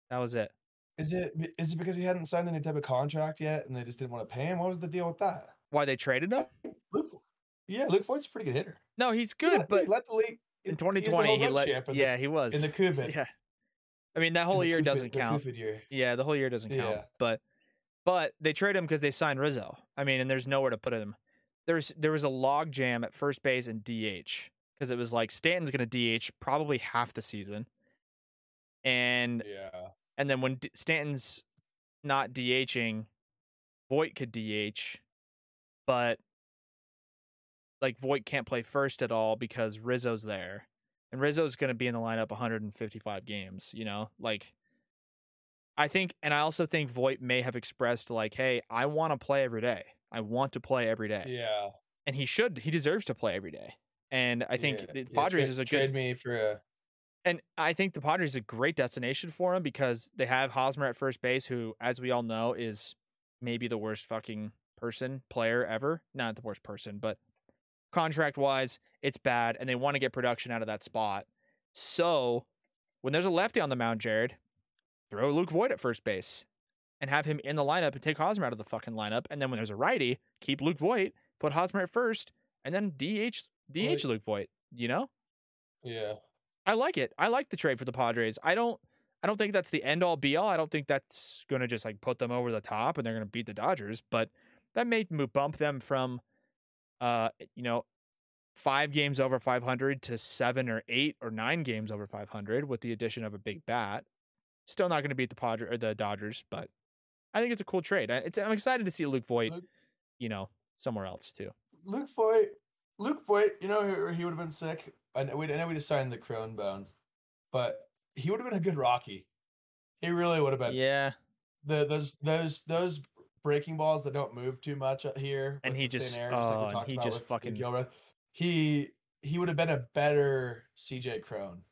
[0.09, 0.51] That was it.
[0.97, 3.83] Is it is it because he hadn't signed any type of contract yet, and they
[3.83, 4.59] just didn't want to pay him?
[4.59, 5.49] What was the deal with that?
[5.71, 6.45] Why they traded him?
[6.93, 7.21] Luke,
[7.67, 8.77] yeah, Luke Voit's a pretty good hitter.
[8.97, 11.67] No, he's good, Yeah, dude, but let the league in he- the 2020 he let.
[11.67, 13.13] in the- Yeah, he was in the COVID.
[13.13, 13.25] Yeah.
[14.15, 15.43] I mean, that whole year Kufid- doesn't count.
[15.45, 15.81] Year.
[15.89, 16.95] Yeah, the whole year doesn't count.
[16.97, 17.03] Yeah.
[17.19, 17.41] But
[18.05, 19.77] but they trade him because they signed Rizzo.
[19.97, 21.15] I mean, and there's nowhere to put him.
[21.65, 25.31] There's there was a log jam at first base and DH because it was like
[25.31, 27.65] Stanton's going to DH probably half the season,
[28.83, 31.43] and Yeah, and then when D- Stanton's
[32.03, 33.05] not DHing,
[33.89, 34.99] Voit could DH,
[35.87, 36.19] but
[37.83, 40.67] like Voit can't play first at all because Rizzo's there,
[41.11, 43.71] and Rizzo's going to be in the lineup 155 games.
[43.75, 44.53] You know, like
[45.77, 49.23] I think, and I also think Voit may have expressed like, "Hey, I want to
[49.23, 49.83] play every day.
[50.11, 51.69] I want to play every day," yeah.
[52.07, 52.59] and he should.
[52.59, 53.75] He deserves to play every day.
[54.11, 56.61] And I think yeah, the yeah, Padres trade, is a good trade me for a
[57.25, 60.85] and I think the Padres is a great destination for him because they have Hosmer
[60.85, 62.95] at first base, who, as we all know, is
[63.41, 66.01] maybe the worst fucking person, player ever.
[66.13, 67.17] Not the worst person, but
[67.93, 71.25] contract wise, it's bad, and they want to get production out of that spot.
[71.71, 72.45] So
[73.01, 74.37] when there's a lefty on the mound, Jared,
[75.09, 76.45] throw Luke Voit at first base
[76.99, 79.25] and have him in the lineup and take Hosmer out of the fucking lineup.
[79.29, 82.31] And then when there's a righty, keep Luke Voit, put Hosmer at first,
[82.63, 84.49] and then DH DH Luke Voit.
[84.75, 85.09] You know?
[85.83, 86.13] yeah.
[86.65, 87.11] I like it.
[87.17, 88.39] I like the trade for the Padres.
[88.41, 88.79] I don't
[89.21, 90.47] I don't think that's the end all be all.
[90.47, 93.13] I don't think that's going to just like put them over the top and they're
[93.13, 94.29] going to beat the Dodgers, but
[94.73, 96.21] that may bump them from
[97.03, 97.85] uh you know
[98.55, 102.91] 5 games over 500 to 7 or 8 or 9 games over 500 with the
[102.91, 104.03] addition of a big bat.
[104.65, 106.69] Still not going to beat the Padres or the Dodgers, but
[107.33, 108.11] I think it's a cool trade.
[108.11, 109.63] It's, I'm excited to see Luke Voit, Luke-
[110.19, 111.49] you know, somewhere else too.
[111.83, 112.49] Luke Voit,
[112.99, 114.93] Luke Voit, you know he, he would have been sick.
[115.15, 116.85] I know we, I know we just signed the Cron Bone,
[117.51, 119.25] but he would have been a good Rocky.
[120.01, 120.73] He really would have been.
[120.73, 121.11] Yeah.
[121.65, 123.01] The those those those
[123.43, 126.91] breaking balls that don't move too much here, And he just- air, oh, like and
[126.91, 127.89] he just fucking- Gilbreath.
[128.31, 131.63] He he would have been a better CJ Cron.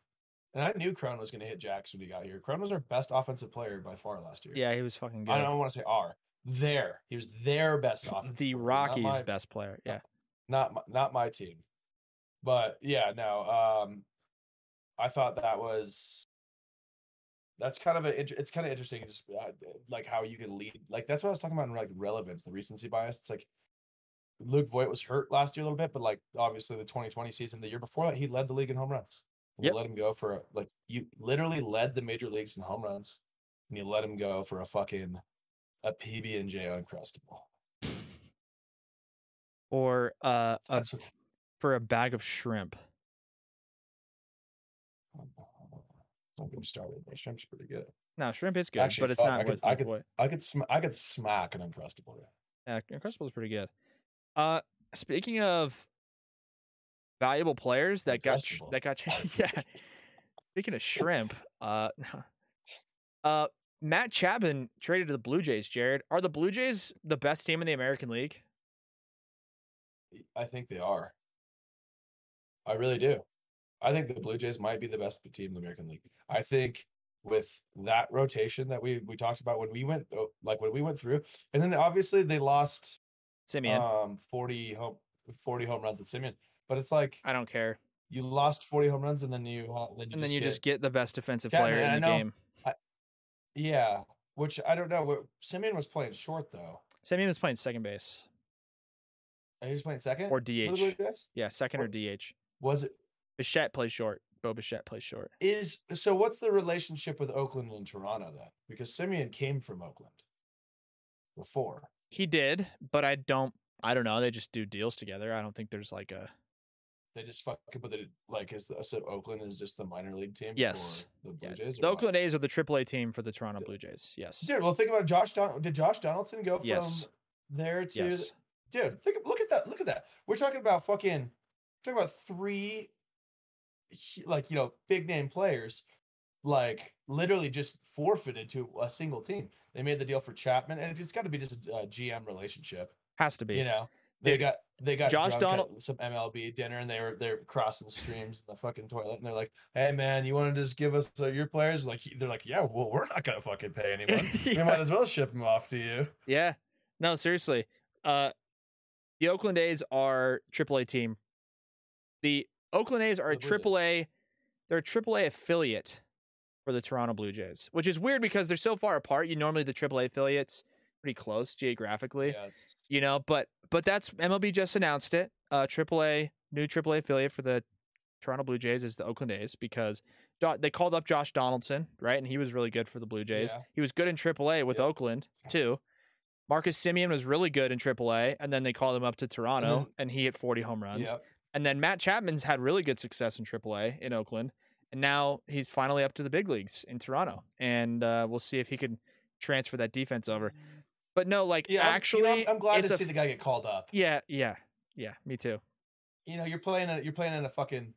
[0.53, 2.39] And I knew Cron was going to hit Jacks when he got here.
[2.39, 4.53] Cron was our best offensive player by far last year.
[4.55, 5.31] Yeah, he was fucking good.
[5.33, 6.15] I don't want to say R.
[6.45, 9.79] There, He was their best offensive the player, Rockies' my- best player.
[9.85, 9.99] Yeah.
[10.47, 11.57] not my, not my team.
[12.43, 13.41] But yeah, no.
[13.43, 14.03] Um,
[14.97, 16.27] I thought that was
[17.61, 19.51] that's kind of a it's kind of interesting, just uh,
[19.89, 20.79] like how you can lead.
[20.89, 23.19] Like that's what I was talking about in like relevance, the recency bias.
[23.19, 23.45] It's like
[24.39, 27.61] Luke Voit was hurt last year a little bit, but like obviously the 2020 season,
[27.61, 29.23] the year before that, he led the league in home runs.
[29.57, 29.75] And Yep.
[29.75, 33.19] Let him go for a, like you literally led the major leagues in home runs,
[33.69, 35.19] and you let him go for a fucking
[35.83, 37.39] a PB and J uncrustable.
[39.69, 40.83] Or uh, a,
[41.59, 42.75] for a bag of shrimp.
[46.41, 47.03] Don't get me started.
[47.07, 47.85] The shrimp's pretty good.
[48.17, 50.03] No, shrimp is good, Actually, but it's fuck, not I could- I could-.
[50.17, 52.17] I could sm- I could smack an uncrustable.
[52.65, 52.79] Yeah.
[52.91, 53.69] Uncrustable is pretty good.
[54.35, 54.61] Uh,
[54.95, 55.87] speaking of
[57.19, 59.05] valuable players that got sh- that got
[59.37, 59.51] yeah.
[60.53, 61.89] Speaking of shrimp, uh,
[63.23, 63.47] uh,
[63.83, 65.67] Matt Chapman traded to the Blue Jays.
[65.67, 68.41] Jared, are the Blue Jays the best team in the American League?
[70.35, 71.13] I think they are.
[72.65, 73.21] I really do.
[73.81, 76.01] I think the Blue Jays might be the best team in the American League.
[76.29, 76.85] I think
[77.23, 80.07] with that rotation that we we talked about when we went
[80.43, 81.21] like when we went through,
[81.53, 82.99] and then obviously they lost
[83.47, 84.95] Semien, um 40 home
[85.43, 86.33] 40 home runs at Semien,
[86.67, 87.79] but it's like I don't care.
[88.09, 89.63] you lost 40 home runs and then you
[89.97, 92.01] then you And just then you get- just get the best defensive player I in
[92.01, 92.17] the know.
[92.17, 92.33] game.
[93.55, 94.01] yeah,
[94.35, 95.25] which I don't know.
[95.43, 96.81] Semien was playing short though.
[97.03, 98.25] Semien was playing second base
[99.61, 101.27] And he was playing second or for the Blue DH.
[101.33, 102.33] Yeah, second or What- DH.
[102.61, 102.95] Was it
[103.41, 104.21] Bichette plays short.
[104.43, 105.31] Bo Bichette plays short.
[105.39, 108.47] is so what's the relationship with Oakland and Toronto then?
[108.69, 110.13] Because Semien came from Oakland
[111.37, 111.83] before.
[112.09, 113.53] He did, but I don't.
[113.83, 114.21] I don't know.
[114.21, 115.33] They just do deals together.
[115.33, 116.29] I don't think there's like a
[117.15, 120.35] They just fucking put it like is the, so Oakland is just the minor league
[120.35, 121.05] team Yes.
[121.23, 121.55] for the Blue yeah.
[121.55, 121.77] Jays.
[121.77, 121.87] The?
[121.87, 124.13] Oakland A's are the AAA team for the Toronto Blue Jays.
[124.17, 124.41] Yes.
[124.41, 127.07] Dude, well think about Josh Don- did Josh Donaldson go from Yes.
[127.49, 128.33] there to Yes.
[128.71, 129.67] dude, think look at that.
[129.67, 130.05] Look at that.
[130.27, 131.31] We're talking about fucking
[131.83, 132.89] talking about three
[134.25, 135.83] like you know big name players
[136.43, 139.49] like literally just forfeited to a single team.
[139.75, 142.25] They made the deal for Chapman, and it's got to be just a, uh, GM
[142.25, 142.93] relationship.
[143.15, 143.55] Has to be.
[143.55, 143.89] You know,
[144.21, 148.41] they got they got Josh Donald- some MLB dinner, and they were they're crossing streams
[148.47, 151.09] in the fucking toilet, and they're like, "Hey man, you want to just give us
[151.19, 154.25] uh, your players?" Like they're like, "Yeah, well, we're not gonna fucking pay anyone.
[154.45, 156.53] We might as well ship them off to you." Yeah.
[156.99, 157.65] No, seriously.
[158.03, 158.31] Uh
[159.19, 161.15] the Oakland A's are AAA team.
[162.23, 163.65] The Oakland A's are a The Blue Jays.
[163.65, 164.07] AAA
[164.69, 166.01] they're a AAA affiliate
[166.63, 169.27] for the Toronto Blue Jays, which is weird because they're so far apart.
[169.27, 170.63] You normally the AAA affiliates
[171.01, 172.47] pretty close geographically, Yeah,
[172.87, 175.31] you know, but but that's MLB just announced it.
[175.49, 177.63] Uh AAA new AAA affiliate for the
[178.21, 180.01] Toronto Blue Jays is the Oakland A's because
[180.39, 182.17] Jo- they called up Josh Donaldson, right?
[182.19, 183.51] And he was really good for the Blue Jays.
[183.53, 183.63] Yeah.
[183.73, 184.85] He was good in AAA with Yep.
[184.87, 185.79] Oakland too.
[186.47, 189.75] Marcus Semien was really good in AAA, and then they called him up to Toronto,
[189.77, 191.07] then- and he hit 40 home runs.
[191.09, 191.23] yep.
[191.53, 194.51] And then Matt Chapman's had really good success in AAA in Oakland,
[194.91, 197.43] and now he's finally up to the big leagues in Toronto.
[197.59, 198.99] And uh, we'll see if he can
[199.39, 200.53] transfer that defense over.
[201.13, 203.27] But no, like Yeah, I'm- you actually, know, I'm, glad to a see the guy
[203.27, 203.89] get called up.
[203.91, 204.55] yeah, yeah,
[204.95, 205.13] yeah.
[205.25, 205.59] Me too.
[206.25, 207.93] You know, you're playing a, you're playing in a fucking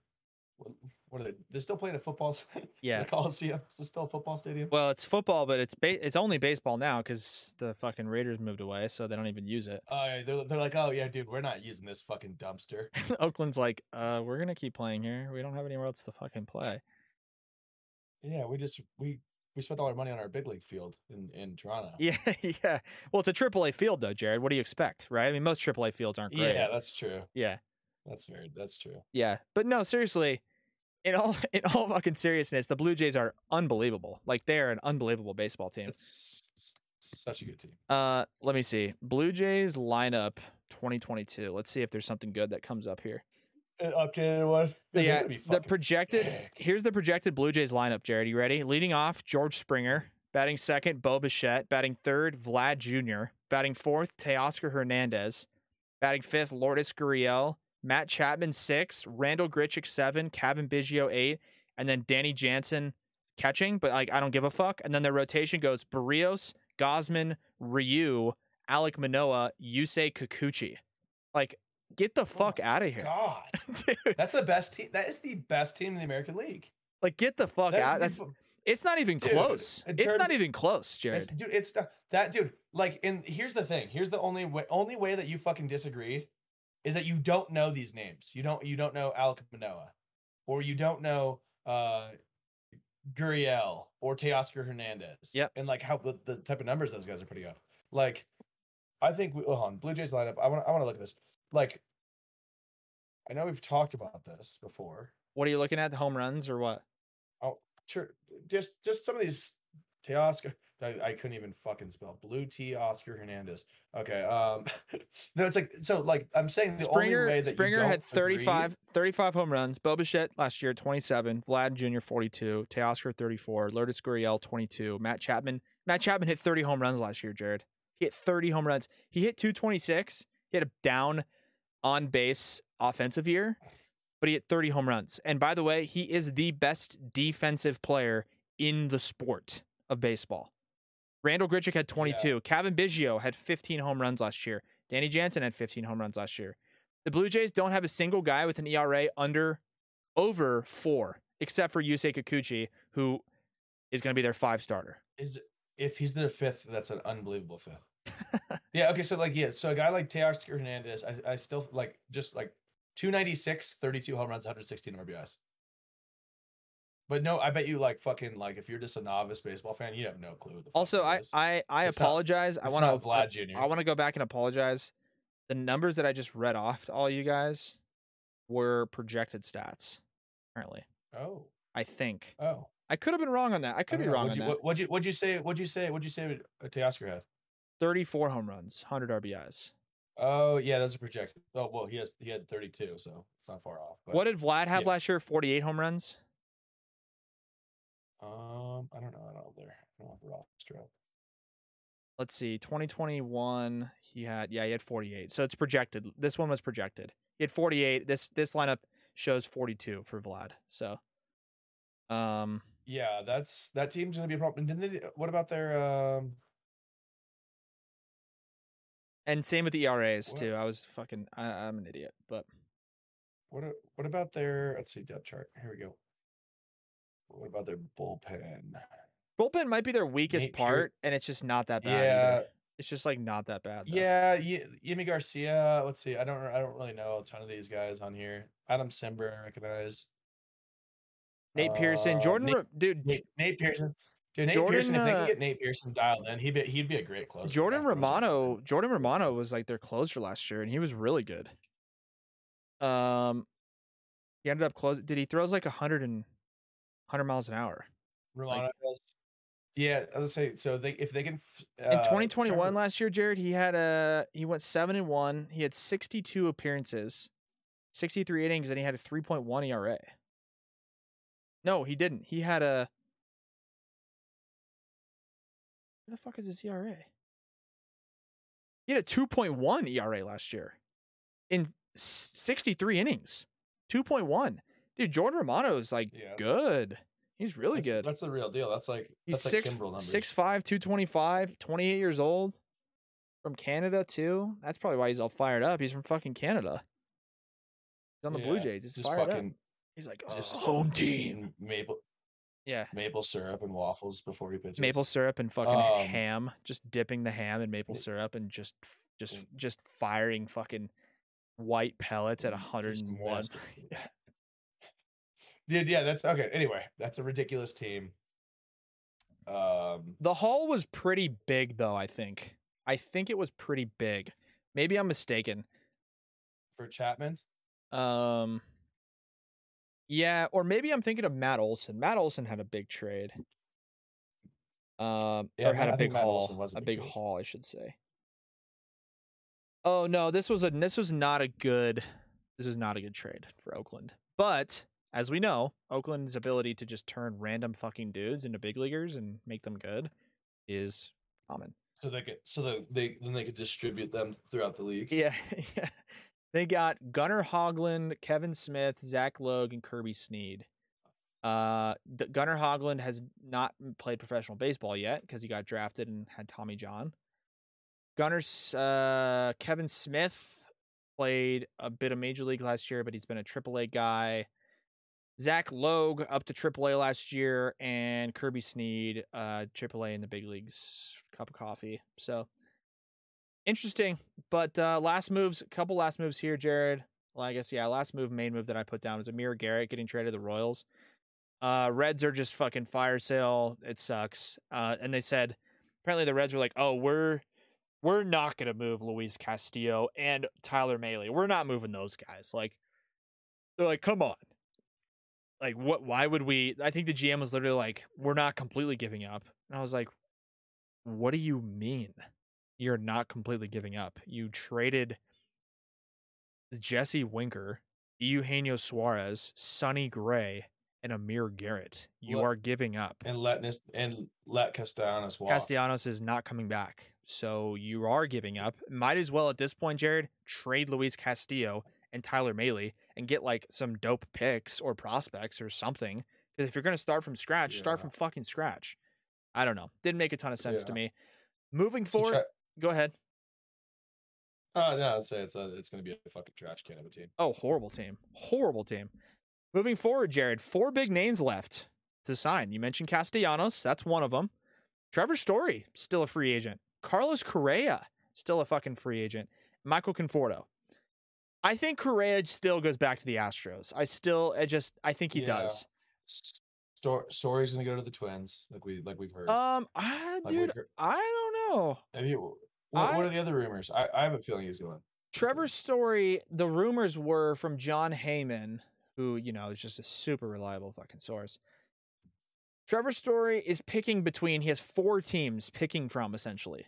[1.15, 1.37] what, are they?
[1.51, 2.33] They're still playing a football.
[2.35, 2.69] Stadium?
[2.83, 2.99] Yeah.
[3.01, 3.61] the Coliseum.
[3.71, 4.69] Is it still a football stadium?
[4.73, 8.61] Well, it's football, but it's ba- it's only baseball now because the fucking Raiders moved
[8.61, 9.81] away, so they don't even use it.
[9.89, 12.87] Oh, yeah, they're they're like, oh yeah, dude, we're not using this fucking dumpster.
[13.21, 15.31] Oakland's like, uh, we're gonna keep playing here.
[15.33, 16.83] We don't have anywhere else to fucking play.
[18.23, 19.19] Yeah, we just we
[19.55, 21.93] we spent all our money on our big league field in in Toronto.
[21.99, 22.81] Yeah, yeah.
[23.13, 24.43] Well, it's a AAA field though, Jared.
[24.43, 25.29] What do you expect, right?
[25.29, 26.55] I mean, most AAA fields aren't great.
[26.55, 27.23] Yeah, that's true.
[27.35, 27.59] yeah,
[28.07, 29.03] That's very that's true.
[29.13, 29.39] yeah.
[29.55, 30.43] But no, seriously,
[31.05, 34.21] in all in all fucking seriousness, the Blue Jays are unbelievable.
[34.27, 35.89] Like they are an unbelievable baseball team.
[35.89, 36.43] It's
[36.99, 37.73] such a good team.
[37.89, 38.95] Uh, let me see.
[39.03, 40.37] Blue Jays lineup
[40.71, 41.53] 2022.
[41.53, 43.25] Let's see if there's something good that comes up here.
[43.81, 44.75] An updated one.
[44.93, 46.53] Yeah, the projected sick.
[46.55, 48.29] here's the projected Blue Jays lineup, Jared.
[48.29, 48.63] You ready?
[48.63, 50.11] Leading off, George Springer.
[50.33, 51.69] Batting second, Bo Bichette.
[51.69, 53.33] Batting third, Vlad Jr.
[53.49, 55.49] Batting fourth, Teoscar Hernandez.
[56.01, 57.57] Batting fifth, Lourdes Gurriel.
[57.85, 61.39] Matt Chapman six, Randal Grichuk seven, Cavan Biggio eight,
[61.77, 62.95] and then Danny Jansen
[63.37, 64.81] catching, but like I don't give a fuck.
[64.85, 68.33] And then their rotation goes Berrios, Gausman, Ryu,
[68.71, 70.77] Alek Manoah, Yusei Kikuchi.
[71.35, 71.57] Like,
[71.97, 73.05] get the oh fuck my out of here.
[73.05, 73.43] God,
[73.87, 74.89] Dude, that's the best team.
[74.93, 76.71] That is the best team in the American League.
[77.03, 77.95] like get the fuck That out.
[77.95, 78.33] the That's fu-
[78.65, 79.85] It's not even Dude, close.
[79.87, 81.29] It's not even close, Jared.
[81.37, 81.75] dude, it's
[82.13, 82.53] that dude.
[82.73, 83.89] Like, and here's the thing.
[83.91, 84.65] Here's the only way.
[84.71, 86.29] Only way that you fucking disagree
[86.85, 88.31] is that you don't know these names.
[88.35, 88.65] You don't.
[88.65, 89.91] You don't know Alek Manoah,
[90.47, 92.09] or you don't know uh
[93.15, 95.31] Gurriel or Teoscar Hernandez.
[95.33, 95.53] Yep.
[95.57, 97.59] And like how the, the type of numbers those guys are putting up.
[97.91, 98.27] Like,
[99.03, 100.39] I think we, hold on Blue Jays lineup.
[100.43, 100.65] I want.
[100.67, 101.15] I want to look at this.
[101.53, 101.81] Like,
[103.31, 105.13] I know we've talked about this before.
[105.35, 105.91] What are you looking at?
[105.91, 106.85] The home runs or what?
[107.87, 108.09] Sure,
[108.47, 109.53] just just some of these
[110.09, 110.55] Teoscar.
[110.85, 113.65] I, I couldn't even fucking spell blue T Oscar Hernandez.
[113.97, 114.65] Okay, um,
[115.37, 116.01] no, it's like so.
[116.01, 119.79] Like I'm saying, the only way Springer that Springer had agree- 35, 35 home runs.
[119.79, 122.01] Bo Bichette last year 27, Vlad Jr.
[122.01, 125.61] 42, Teoscar 34, Lourdes Gurriel 22, Matt Chapman.
[125.87, 127.65] Matt Chapman hit 30 home runs last year, Jared.
[127.99, 128.89] He hit 30 home runs.
[129.11, 130.27] He hit 226.
[130.51, 131.25] He had a down
[131.83, 133.59] on base offensive year,
[134.21, 135.21] but he hit 30 home runs.
[135.25, 138.27] And by the way, he is the best defensive player
[138.59, 140.54] in the sport of baseball.
[141.25, 142.43] Randal Grichuk had 22.
[142.43, 144.63] Cavan Biggio had 15 home runs last year.
[144.91, 146.57] Danny Jansen had 15 home runs last year.
[147.05, 149.59] The Blue Jays don't have a single guy with an ERA under
[150.17, 153.21] over four, except for Yusei Kikuchi, who
[153.91, 154.99] is going to be their five starter.
[155.19, 155.41] is
[155.77, 158.61] if he's their fifth, that's an unbelievable fifth.
[158.73, 158.91] yeah.
[158.91, 159.03] Okay.
[159.03, 159.51] So like yeah.
[159.51, 162.53] So a guy like Teoscar Hernandez, I I still like just like
[162.97, 165.39] 296, 32 home runs, 116 RBIs.
[167.09, 169.95] But no, I bet you like fucking like if you're just a novice baseball fan,
[169.95, 170.55] you have no clue.
[170.57, 171.21] What the Also, I.
[171.33, 172.57] I, I It's not- apologize.
[172.59, 173.59] I want to Vlad Jr.
[173.59, 174.91] I want to go back and apologize.
[175.49, 177.79] The numbers that I just read off to all you guys
[178.49, 180.01] were projected stats.
[180.55, 180.83] Apparently,
[181.19, 181.43] oh
[181.75, 182.69] I think oh.
[182.89, 183.77] I could have been wrong on that.
[183.77, 184.13] I I could be know.
[184.13, 184.59] wrong What'd on you, that.
[184.59, 185.39] what, what'd you what'd you say?
[185.39, 185.91] What'd you say?
[185.91, 186.39] What'd you say?
[186.63, 187.23] uh, Teoscar had?
[187.81, 189.73] 34 home runs, 100 RBIs.
[190.17, 191.43] Oh yeah, those are projected.
[191.55, 193.99] Oh well, he has he had 32, so it's not far off.
[194.07, 194.89] But, What did Vlad have yeah.
[194.89, 195.19] last year?
[195.21, 196.19] 48 home runs.
[198.25, 199.19] Um, I don't know.
[199.21, 199.77] I don't know there.
[200.01, 200.91] I don't have the roster up.
[202.19, 206.61] let's see 2021 he had yeah he had 48 so it's projected this one was
[206.61, 208.79] projected he had 48 this this lineup
[209.15, 210.99] shows 42 for vlad so
[212.11, 214.67] um Yeah, that's that team's gonna be a problem.
[214.67, 215.01] Didn't they?
[215.17, 216.37] What about their um?
[219.27, 220.39] and same with the eras What?
[220.39, 222.45] too i was fucking I, i'm an idiot but
[223.51, 223.65] What
[223.97, 225.49] what about their let's see depth chart?
[225.61, 225.97] Here we go.
[227.29, 228.73] What about their bullpen?
[229.41, 232.05] Bullpen might be their weakest Nate part, and it's just not that bad.
[232.05, 232.35] Yeah.
[232.37, 232.47] either.
[232.79, 233.87] It's just like not that bad.
[233.87, 233.97] though.
[233.97, 235.83] Yeah, Ye- Yimi Garcia.
[235.85, 236.17] Let's see.
[236.17, 236.43] I don't.
[236.45, 238.47] I don't really know a ton of these guys on here.
[238.69, 240.07] Adam Cimber, I recognize.
[241.55, 243.95] Nate Pearson, Uh, Jordan, Nate, dude, Nate, Nate Pearson.
[244.35, 244.95] Dude, Nate Jordan, Pearson.
[244.97, 247.29] If they uh, can get Nate Pearson dialed in, he'd be he'd be a great
[247.29, 247.49] closer.
[247.49, 247.85] Jordan.
[247.85, 251.49] Romano, Jordan Romano was like their closer last year, and he was really good.
[252.81, 253.47] Um,
[254.43, 255.05] he ended up closing.
[255.05, 256.25] Did he throws like a hundred and
[257.15, 257.87] hundred miles an hour
[258.83, 259.01] does.
[259.77, 262.99] Yeah, as I say, so they if they can f- in uh, 2021 Trevor- last
[262.99, 263.09] year?
[263.09, 265.47] Jared, he had a he went seven and one.
[265.53, 267.31] He had 62 appearances,
[267.93, 269.99] 63 innings, and he had a 3.1 ERA.
[271.65, 272.25] No, he didn't.
[272.25, 272.89] He had a.
[276.07, 276.97] What the fuck is his ERA?
[278.87, 280.75] He had a 2.1 ERA last year
[281.49, 283.47] in 63 innings.
[283.91, 284.59] 2.1.
[284.99, 286.99] Dude, Jordan Romano is like Yeah, good.
[287.39, 288.05] He's really that's, good.
[288.05, 288.71] That's the real deal.
[288.71, 292.55] That's like He's that's six, like six five, 225, 28 years old.
[293.43, 294.57] From Canada too.
[294.63, 295.79] That's probably why he's all fired up.
[295.81, 296.83] He's from fucking Canada.
[298.23, 298.85] He's on the Blue Jays.
[298.85, 299.31] He's just fired up.
[299.33, 299.55] fucking
[299.97, 301.53] He's like, oh, just home team.
[301.61, 301.97] maple
[302.65, 302.87] Yeah.
[302.95, 304.79] maple syrup and waffles before he pitches.
[304.81, 306.51] Maple syrup and fucking Um, ham.
[306.65, 308.75] Just dipping the ham in maple syrup and just
[309.21, 310.89] just just firing fucking
[311.57, 313.35] white pellets at Just 101.
[313.35, 313.89] nasty.
[315.69, 316.49] Dude, yeah, that's okay.
[316.53, 318.11] Anyway, that's a ridiculous team.
[319.47, 322.57] Um, The hall was pretty big though, I think.
[322.87, 324.33] I think it was pretty big.
[324.75, 325.65] Maybe I'm mistaken.
[326.77, 327.39] for Chapman,
[327.93, 328.61] Um,
[330.09, 331.99] yeah, or maybe I'm thinking of Matt Olson.
[331.99, 333.33] Matt Olson had a big trade.
[334.99, 336.57] Um, Yeah, or had a I think big haul.
[336.59, 337.97] A a big big haul, I should say.
[339.85, 342.03] Oh no, this was a this was not a good.
[342.59, 344.13] This is not a good trade for Oakland.
[344.39, 344.85] But
[345.15, 349.39] as we know, Oakland's ability to just turn random fucking dudes into big leaguers and
[349.47, 350.11] make them good
[350.69, 351.13] is
[351.49, 351.73] common.
[352.03, 355.11] so they could, so that they then they could distribute them throughout the league.
[355.11, 355.33] Yeah,
[355.77, 355.89] yeah.
[356.53, 360.67] They got Gunnar Hoglund, Kevin Smith, Zach Logue, and Kirby Snead.
[361.43, 361.95] Uh,
[362.33, 366.75] Gunnar Hoglund has not played professional baseball yet because he got drafted and had Tommy
[366.75, 367.13] John.
[368.17, 370.59] Gunnar's uh, Kevin Smith
[371.19, 374.47] played a bit of major league last year, but he's been a AAA guy.
[375.41, 380.47] Zach Logue up to AAA last year, and Kirby Snead, uh, AAA in the big
[380.47, 381.15] leagues.
[381.37, 382.01] Cup of coffee.
[382.17, 382.47] So
[383.67, 384.19] interesting.
[384.51, 387.05] But uh, last moves, a couple last moves here, Jared.
[387.35, 389.91] Well, I guess yeah, last move, main move that I put down was Amir Garrett
[389.91, 390.85] getting traded to the Royals.
[391.61, 393.79] Uh, Reds are just fucking fire sale.
[393.83, 394.59] It sucks.
[394.71, 395.57] Uh, and they said
[396.03, 397.41] apparently the Reds were like, oh, we're
[398.03, 401.31] we're not gonna move Luis Castillo and Tyler Mahle.
[401.31, 402.51] We're not moving those guys.
[402.55, 402.77] Like
[403.77, 404.35] they're like, come on.
[405.61, 406.03] Like what?
[406.03, 406.75] Why would we?
[406.83, 409.45] I think the GM was literally like, we're not completely giving up.
[409.71, 410.09] And I was like,
[411.05, 412.13] what do you mean?
[412.79, 414.19] You're not completely giving up.
[414.27, 415.17] You traded
[416.79, 417.81] Jesse Winker,
[418.19, 420.67] Eugenio Suarez, Sonny Gray,
[421.03, 422.09] and Amir Garrett.
[422.21, 423.17] You Let- are giving up.
[423.25, 423.63] and let
[423.95, 425.51] and let Castellanos walk.
[425.51, 427.13] Castellanos is not coming back.
[427.27, 428.75] So you are giving up.
[428.91, 431.85] Might as well at this point, Jared, trade Luis Castillo
[432.15, 436.25] and Tyler Mahle and get like some dope picks or prospects or something.
[436.57, 438.97] Because if you're going to start from scratch, start from fucking scratch.
[439.55, 439.91] I don't know.
[440.03, 441.13] Didn't make a ton of sense to me.
[441.73, 442.45] Moving forward, tra-
[442.79, 443.13] go ahead.
[444.77, 447.09] Oh no, I'd say it's a, it's gonna be a fucking trash can of a
[447.09, 447.27] team.
[447.39, 448.17] Oh, horrible team.
[448.33, 449.11] Horrible team.
[449.73, 451.89] Moving forward, Jared, four big names left
[452.25, 452.73] to sign.
[452.73, 453.83] You mentioned Castellanos.
[453.83, 454.51] That's one of them.
[455.13, 456.81] Trevor Story, still a free agent.
[457.03, 459.49] Carlos Correa, still a fucking free agent.
[459.85, 460.65] Michael Conforto.
[461.65, 463.93] I think Correa still goes back to the Astros.
[463.97, 465.63] I still, I just, I think he Yeah.
[465.63, 465.87] does.
[466.27, 469.49] Stor- Story's gonna go to the Twins, like we like we've heard.
[469.49, 471.17] Um, I, Like dude, I
[471.71, 471.99] don't know.
[472.27, 472.57] You?
[472.91, 473.91] What, what are the other rumors?
[473.91, 475.01] I, I have a feeling he's going.
[475.33, 478.81] Trevor Story, the rumors were from Jon Heyman,
[479.17, 481.59] who, you know, is just a super reliable fucking source.
[482.87, 486.87] Trevor Story is picking between, he has four teams picking from, essentially.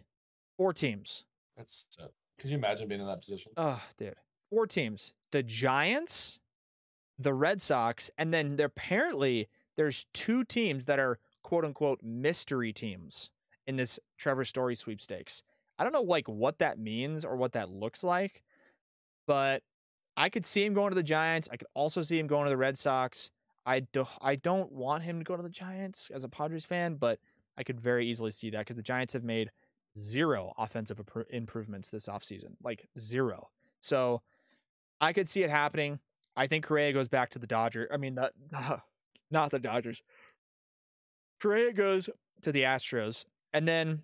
[0.56, 1.24] Four teams.
[1.56, 1.86] That's.
[2.00, 2.06] Uh,
[2.38, 3.52] could you imagine being in that position?
[3.56, 4.14] Oh, dude.
[4.50, 5.12] Four teams.
[5.32, 6.40] The Giants,
[7.18, 13.30] the Red Sox, and then apparently there's two teams that are quote unquote mystery teams
[13.66, 15.42] in this Trevor Story sweepstakes.
[15.78, 18.42] I don't know like what that means or what that looks like,
[19.26, 19.62] but
[20.16, 21.48] I could see him going to the Giants.
[21.52, 23.30] I could also see him going to the Red Sox.
[23.66, 26.94] I do, I don't want him to go to the Giants as a Padres fan,
[26.94, 27.18] but
[27.58, 29.50] I could very easily see that because the Giants have made
[29.98, 32.54] zero offensive improvements this offseason.
[32.62, 33.48] Like zero.
[33.80, 34.22] So
[35.00, 36.00] I could see it happening.
[36.36, 37.88] I think Correa goes back to the Dodgers.
[37.92, 38.32] I mean, not
[39.30, 40.02] not the Dodgers.
[41.40, 42.08] Correa goes
[42.42, 44.02] to the Astros, and then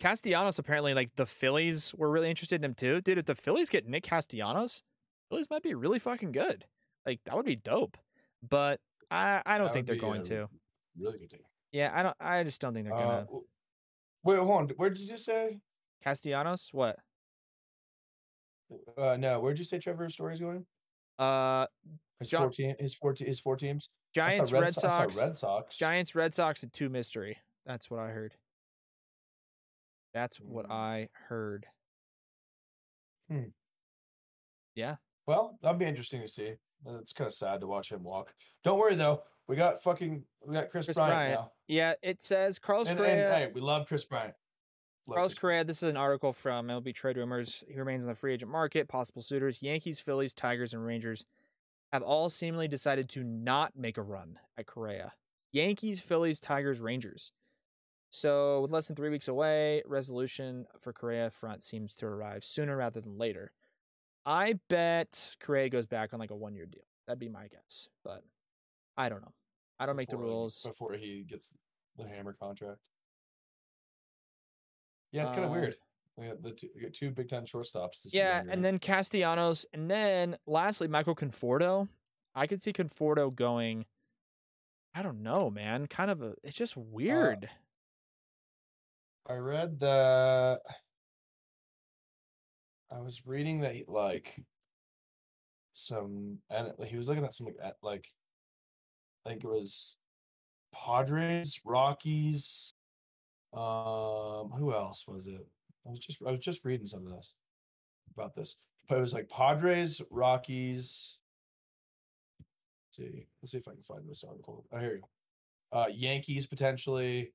[0.00, 3.00] Castellanos apparently like the Phillies were really interested in him too.
[3.00, 4.82] Dude, if the Phillies get Nick Castellanos,
[5.28, 6.64] Phillies might be really fucking good.
[7.04, 7.96] Like that would be dope.
[8.46, 10.48] But I I don't That think they're going to.
[10.98, 11.40] Really good team.
[11.72, 12.16] Yeah, I don't.
[12.20, 13.24] I just don't think they're Uh, gonna.
[13.26, 13.44] w-
[14.24, 14.68] wait, hold on.
[14.76, 15.60] Where did you say?
[16.02, 16.98] Castellanos, what?
[18.98, 20.66] Uh, no, where'd you say Trevor Story's going?
[21.18, 21.66] Uh,
[22.18, 23.90] His John- four team, his four, te- his four teams.
[24.14, 25.76] Giants, Red, So- Sox, Red Sox.
[25.76, 27.38] Giants, Red Sox, and two mystery.
[27.66, 28.34] That's what I heard.
[30.14, 30.72] That's what Mm.
[30.72, 31.66] I heard.
[33.28, 33.48] Hmm.
[34.74, 34.96] Yeah.
[35.26, 36.54] Well, that'd be interesting to see.
[36.86, 38.32] It's kind of sad to watch him walk.
[38.62, 39.24] Don't worry though.
[39.48, 41.40] We got fucking we got Kris, Kris Bryant, Bryant.
[41.40, 41.52] now.
[41.66, 43.34] Yeah, it says Carlos And, Correa.
[43.34, 44.34] and hey, we love Kris Bryant.
[45.14, 47.62] Carlos Correa, this is an article from MLB Trade Rumors.
[47.68, 48.88] He remains in the free agent market.
[48.88, 51.26] Possible suitors Yankees, Phillies, Tigers, and Rangers
[51.92, 55.12] have all seemingly decided to not make a run at Correa.
[55.52, 57.32] Yankees, Phillies, Tigers, Rangers.
[58.10, 62.76] So, with less than three weeks away, resolution for Correa front seems to arrive sooner
[62.76, 63.52] rather than later.
[64.24, 66.82] I bet Correa goes back on like a one year deal.
[67.06, 68.24] That'd be my guess, but
[68.96, 69.34] I don't know.
[69.78, 70.62] I don't make the rules.
[70.62, 71.52] before he gets
[71.96, 72.80] the hammer contract.
[75.16, 75.76] Yeah, it's kind of Um, weird.
[76.16, 78.02] We got the two, we two big time shortstops.
[78.02, 81.88] To see Yeah, and then Castellanos, and then lastly Michael Conforto.
[82.34, 83.86] I could see Conforto going.
[84.94, 85.86] I don't know, man.
[85.86, 86.34] Kind of a.
[86.42, 87.48] It's just weird.
[89.26, 90.60] I read that.
[92.90, 94.38] I was reading that he, like
[95.72, 98.06] some and he was looking at some like, like
[99.24, 99.96] I think it was
[100.72, 102.74] Padres, Rockies.
[103.52, 105.46] Um, who else was it?
[105.86, 107.34] I was just I was just reading some of this
[108.14, 108.56] about this,
[108.88, 111.16] but it was like Padres, Rockies.
[112.38, 114.66] Let's see, let's see if I can find this article.
[114.72, 115.78] Oh, here you go.
[115.78, 117.32] Uh, Yankees potentially,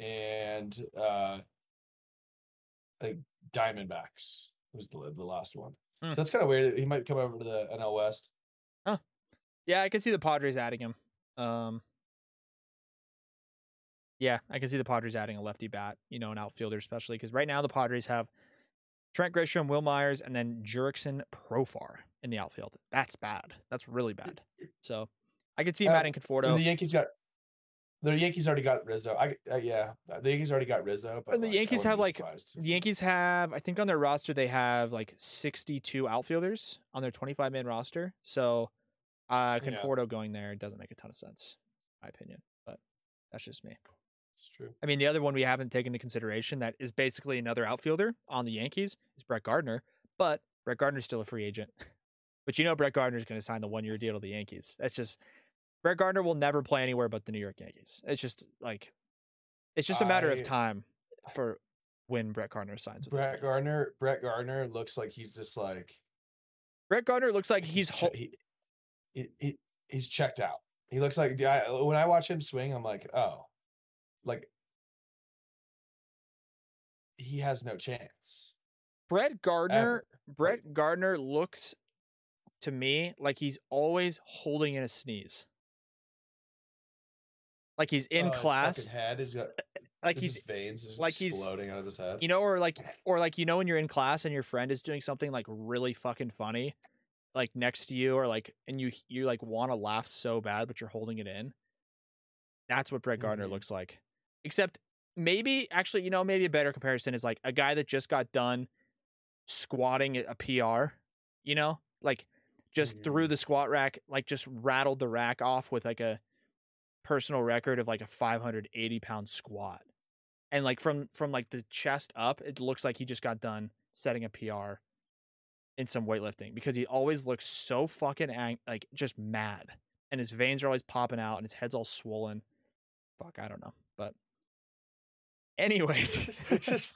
[0.00, 1.38] and uh,
[3.02, 3.18] like
[3.52, 5.72] Diamondbacks was the the last one.
[6.02, 6.10] Hmm.
[6.10, 6.78] So that's kind of weird.
[6.78, 8.30] He might come over to the NL West.
[8.86, 8.98] Huh.
[9.66, 10.94] Yeah, I can see the Padres adding him.
[11.36, 11.82] Um.
[14.22, 17.16] Yeah, I can see the Padres adding a lefty bat, you know, an outfielder, especially
[17.16, 18.28] because right now the Padres have
[19.14, 22.76] Trent Grisham, Wil Myers, and then Jurickson Profar in the outfield.
[22.92, 23.54] That's bad.
[23.68, 24.40] That's really bad.
[24.80, 25.08] So
[25.58, 26.56] I could see him Uh, adding And Conforto.
[26.56, 27.08] the Yankees got
[28.02, 29.16] the Yankees already got Rizzo.
[29.16, 31.24] I uh, yeah, the Yankees already got Rizzo.
[31.26, 34.32] But And the like, Yankees have, like, The Yankees have, I think on their roster,
[34.32, 38.14] they have like 62 outfielders on their 25 man roster.
[38.22, 38.70] So,
[39.28, 39.70] uh, Yeah.
[39.70, 41.58] Conforto going there doesn't make a ton of sense,
[42.02, 42.42] in my opinion.
[42.64, 42.78] But
[43.32, 43.76] that's just me.
[44.56, 44.70] True.
[44.82, 48.14] I mean, the other one we haven't taken into consideration that is basically another outfielder
[48.28, 49.82] on the Yankees is Brett Gardner.
[50.18, 51.70] But Brett Gardner's still a free agent.
[52.46, 54.76] but you know, Brett Gardner's going to sign the one year deal to the Yankees.
[54.78, 55.18] That's just,
[55.82, 58.02] Brett Gardner will never play anywhere but the New York Yankees.
[58.06, 58.92] It's just like,
[59.74, 60.84] it's just a matter I- of time
[61.32, 61.58] for
[62.08, 63.40] when Brett Gardner signs with Brett.
[63.40, 63.94] Gardner.
[63.98, 65.98] Brett Gardner looks like he's just like
[66.90, 68.32] Brett Gardner looks like he's hol- he,
[69.14, 70.58] he, he- he's checked out.
[70.90, 73.46] He looks like I, when I watch him swing, I'm like, oh,
[74.24, 74.48] like
[77.16, 78.54] he has no chance.
[79.08, 79.76] Brett Gardner.
[79.76, 80.04] ever.
[80.28, 81.74] Brett Gardner looks
[82.62, 85.46] to me like he's always holding in a sneeze.
[87.78, 89.48] Like he's in Oh, his class, fucking head is got
[90.02, 92.18] like his he's veins is like he's- exploding out of his head.
[92.20, 94.70] you know, or like or like you know when you're in class and your friend
[94.70, 96.74] is doing something like really fucking funny,
[97.34, 100.68] like next to you, or like and you you like want to laugh so bad
[100.68, 101.52] but you're holding it in.
[102.68, 103.50] That's what Brett Gardner Mhm.
[103.50, 104.00] looks like.
[104.44, 104.78] Except
[105.16, 108.32] maybe actually, you know, maybe a better comparison is like a guy that just got
[108.32, 108.68] done
[109.46, 110.94] squatting a PR,
[111.44, 111.80] you know?
[112.00, 112.26] Like
[112.72, 113.30] just threw Mhm.
[113.30, 116.20] the squat rack, like just rattled the rack off with like a
[117.04, 119.82] personal record of like a 580 pound squat.
[120.50, 123.70] And like from from like the chest up, it looks like he just got done
[123.90, 124.80] setting a PR
[125.78, 129.72] in some weightlifting because he always looks so fucking ang- like just mad.
[130.10, 132.42] And his veins are always popping out and his head's all swollen.
[133.18, 133.72] Fuck, I don't know.
[135.62, 136.92] Anyways, just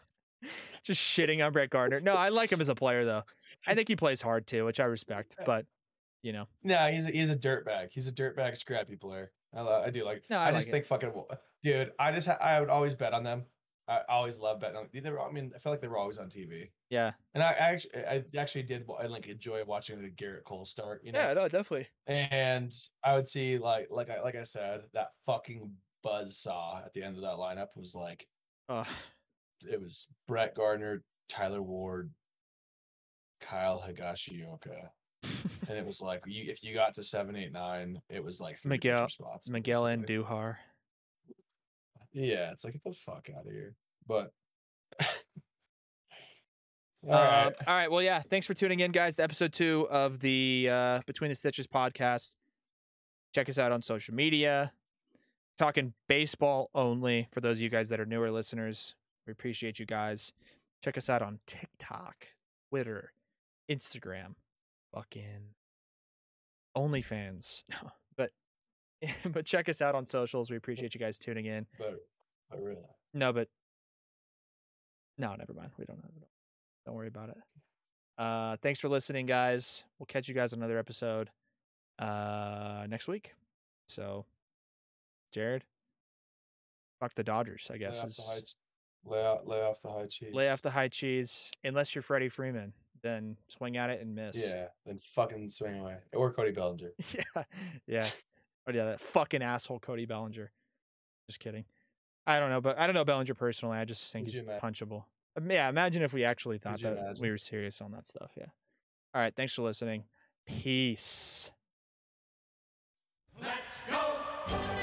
[0.82, 2.00] just shitting on Brett Gardner.
[2.00, 3.22] No, I like him as a player though.
[3.66, 5.36] I think he plays hard too, which I respect.
[5.46, 5.66] But
[6.22, 7.88] you know, No, he's a, he's a dirtbag.
[7.92, 9.30] He's a dirtbag, scrappy player.
[9.54, 10.24] I, lo- I do like.
[10.28, 10.72] No, I, I just like it.
[10.72, 11.24] think fucking,
[11.62, 11.92] dude.
[11.98, 13.44] I just ha- I would always bet on them.
[13.88, 14.88] I always love betting on.
[14.92, 17.50] They were, I mean, I felt like they were always on TV, yeah, and I,
[17.50, 21.02] I actually I actually did I like enjoy watching the Gerrit Cole start.
[21.04, 21.86] You know, yeah, no, definitely.
[22.08, 25.70] and I would see like like I like I said that fucking
[26.02, 28.26] buzz saw at the end of that lineup was like
[28.68, 28.84] Uh,
[29.62, 32.10] it was Brett Gardner, Tyler Wade,
[33.40, 34.88] Kyle Higashioka,
[35.68, 38.58] and it was like you, if you got to seven, eight, nine, it was like
[38.58, 39.48] three Miguel- spots.
[39.48, 40.56] Miguel Andujar.
[42.12, 43.74] Yeah, it's like get the fuck out of here.
[44.06, 44.32] But
[47.08, 47.88] Um, all right.
[47.90, 48.20] Well, yeah.
[48.28, 49.14] Thanks for tuning in, guys.
[49.16, 52.32] To episode two of the uh, Between the Stitches podcast.
[53.32, 54.72] Check us out on social media.
[55.58, 58.94] Talking baseball only for those of you guys that are newer listeners.
[59.26, 60.32] We appreciate you guys.
[60.84, 62.26] Check us out on TikTok,
[62.68, 63.12] Twitter,
[63.70, 64.34] Instagram,
[64.94, 65.54] fucking
[66.76, 67.64] OnlyFans.
[68.16, 68.30] but
[69.32, 70.50] but check us out on socials.
[70.50, 71.66] We appreciate you guys tuning in.
[71.78, 72.00] but,
[72.50, 72.82] but really,
[73.14, 73.48] No, but
[75.18, 75.70] no, never mind.
[75.78, 76.28] We don't have it.
[76.84, 77.38] Don't worry about it.
[78.18, 79.84] Uh, thanks for listening, guys.
[79.98, 81.30] We'll catch you guys on another episode
[81.98, 83.32] uh next week.
[83.88, 84.26] So,
[85.32, 85.64] Jared?
[87.00, 87.96] Fuck the Dodgers, I guess.
[87.96, 88.16] Lay off, is...
[88.16, 90.34] the, high, lay, out, lay off the high cheese.
[90.34, 91.50] Lay off the high cheese.
[91.62, 92.72] Unless you're Freddie Freeman,
[93.02, 94.36] then swing at it and miss.
[94.36, 95.96] Yeah, then fucking swing away.
[96.14, 96.92] Or Cody Bellinger.
[97.14, 97.42] yeah,
[97.86, 98.08] yeah.
[98.66, 100.50] Oh yeah, that fucking asshole Cody Bellinger.
[101.28, 101.64] Just kidding.
[102.26, 103.78] I don't know, but I don't know Bellinger personally.
[103.78, 105.04] I just think Could he's punchable.
[105.48, 107.22] Yeah, imagine if we actually thought that imagine?
[107.22, 108.32] we were serious on that stuff.
[108.36, 108.46] Yeah.
[109.14, 109.34] All right.
[109.34, 110.04] Thanks for listening.
[110.46, 111.50] Peace.
[113.40, 114.82] Let's go.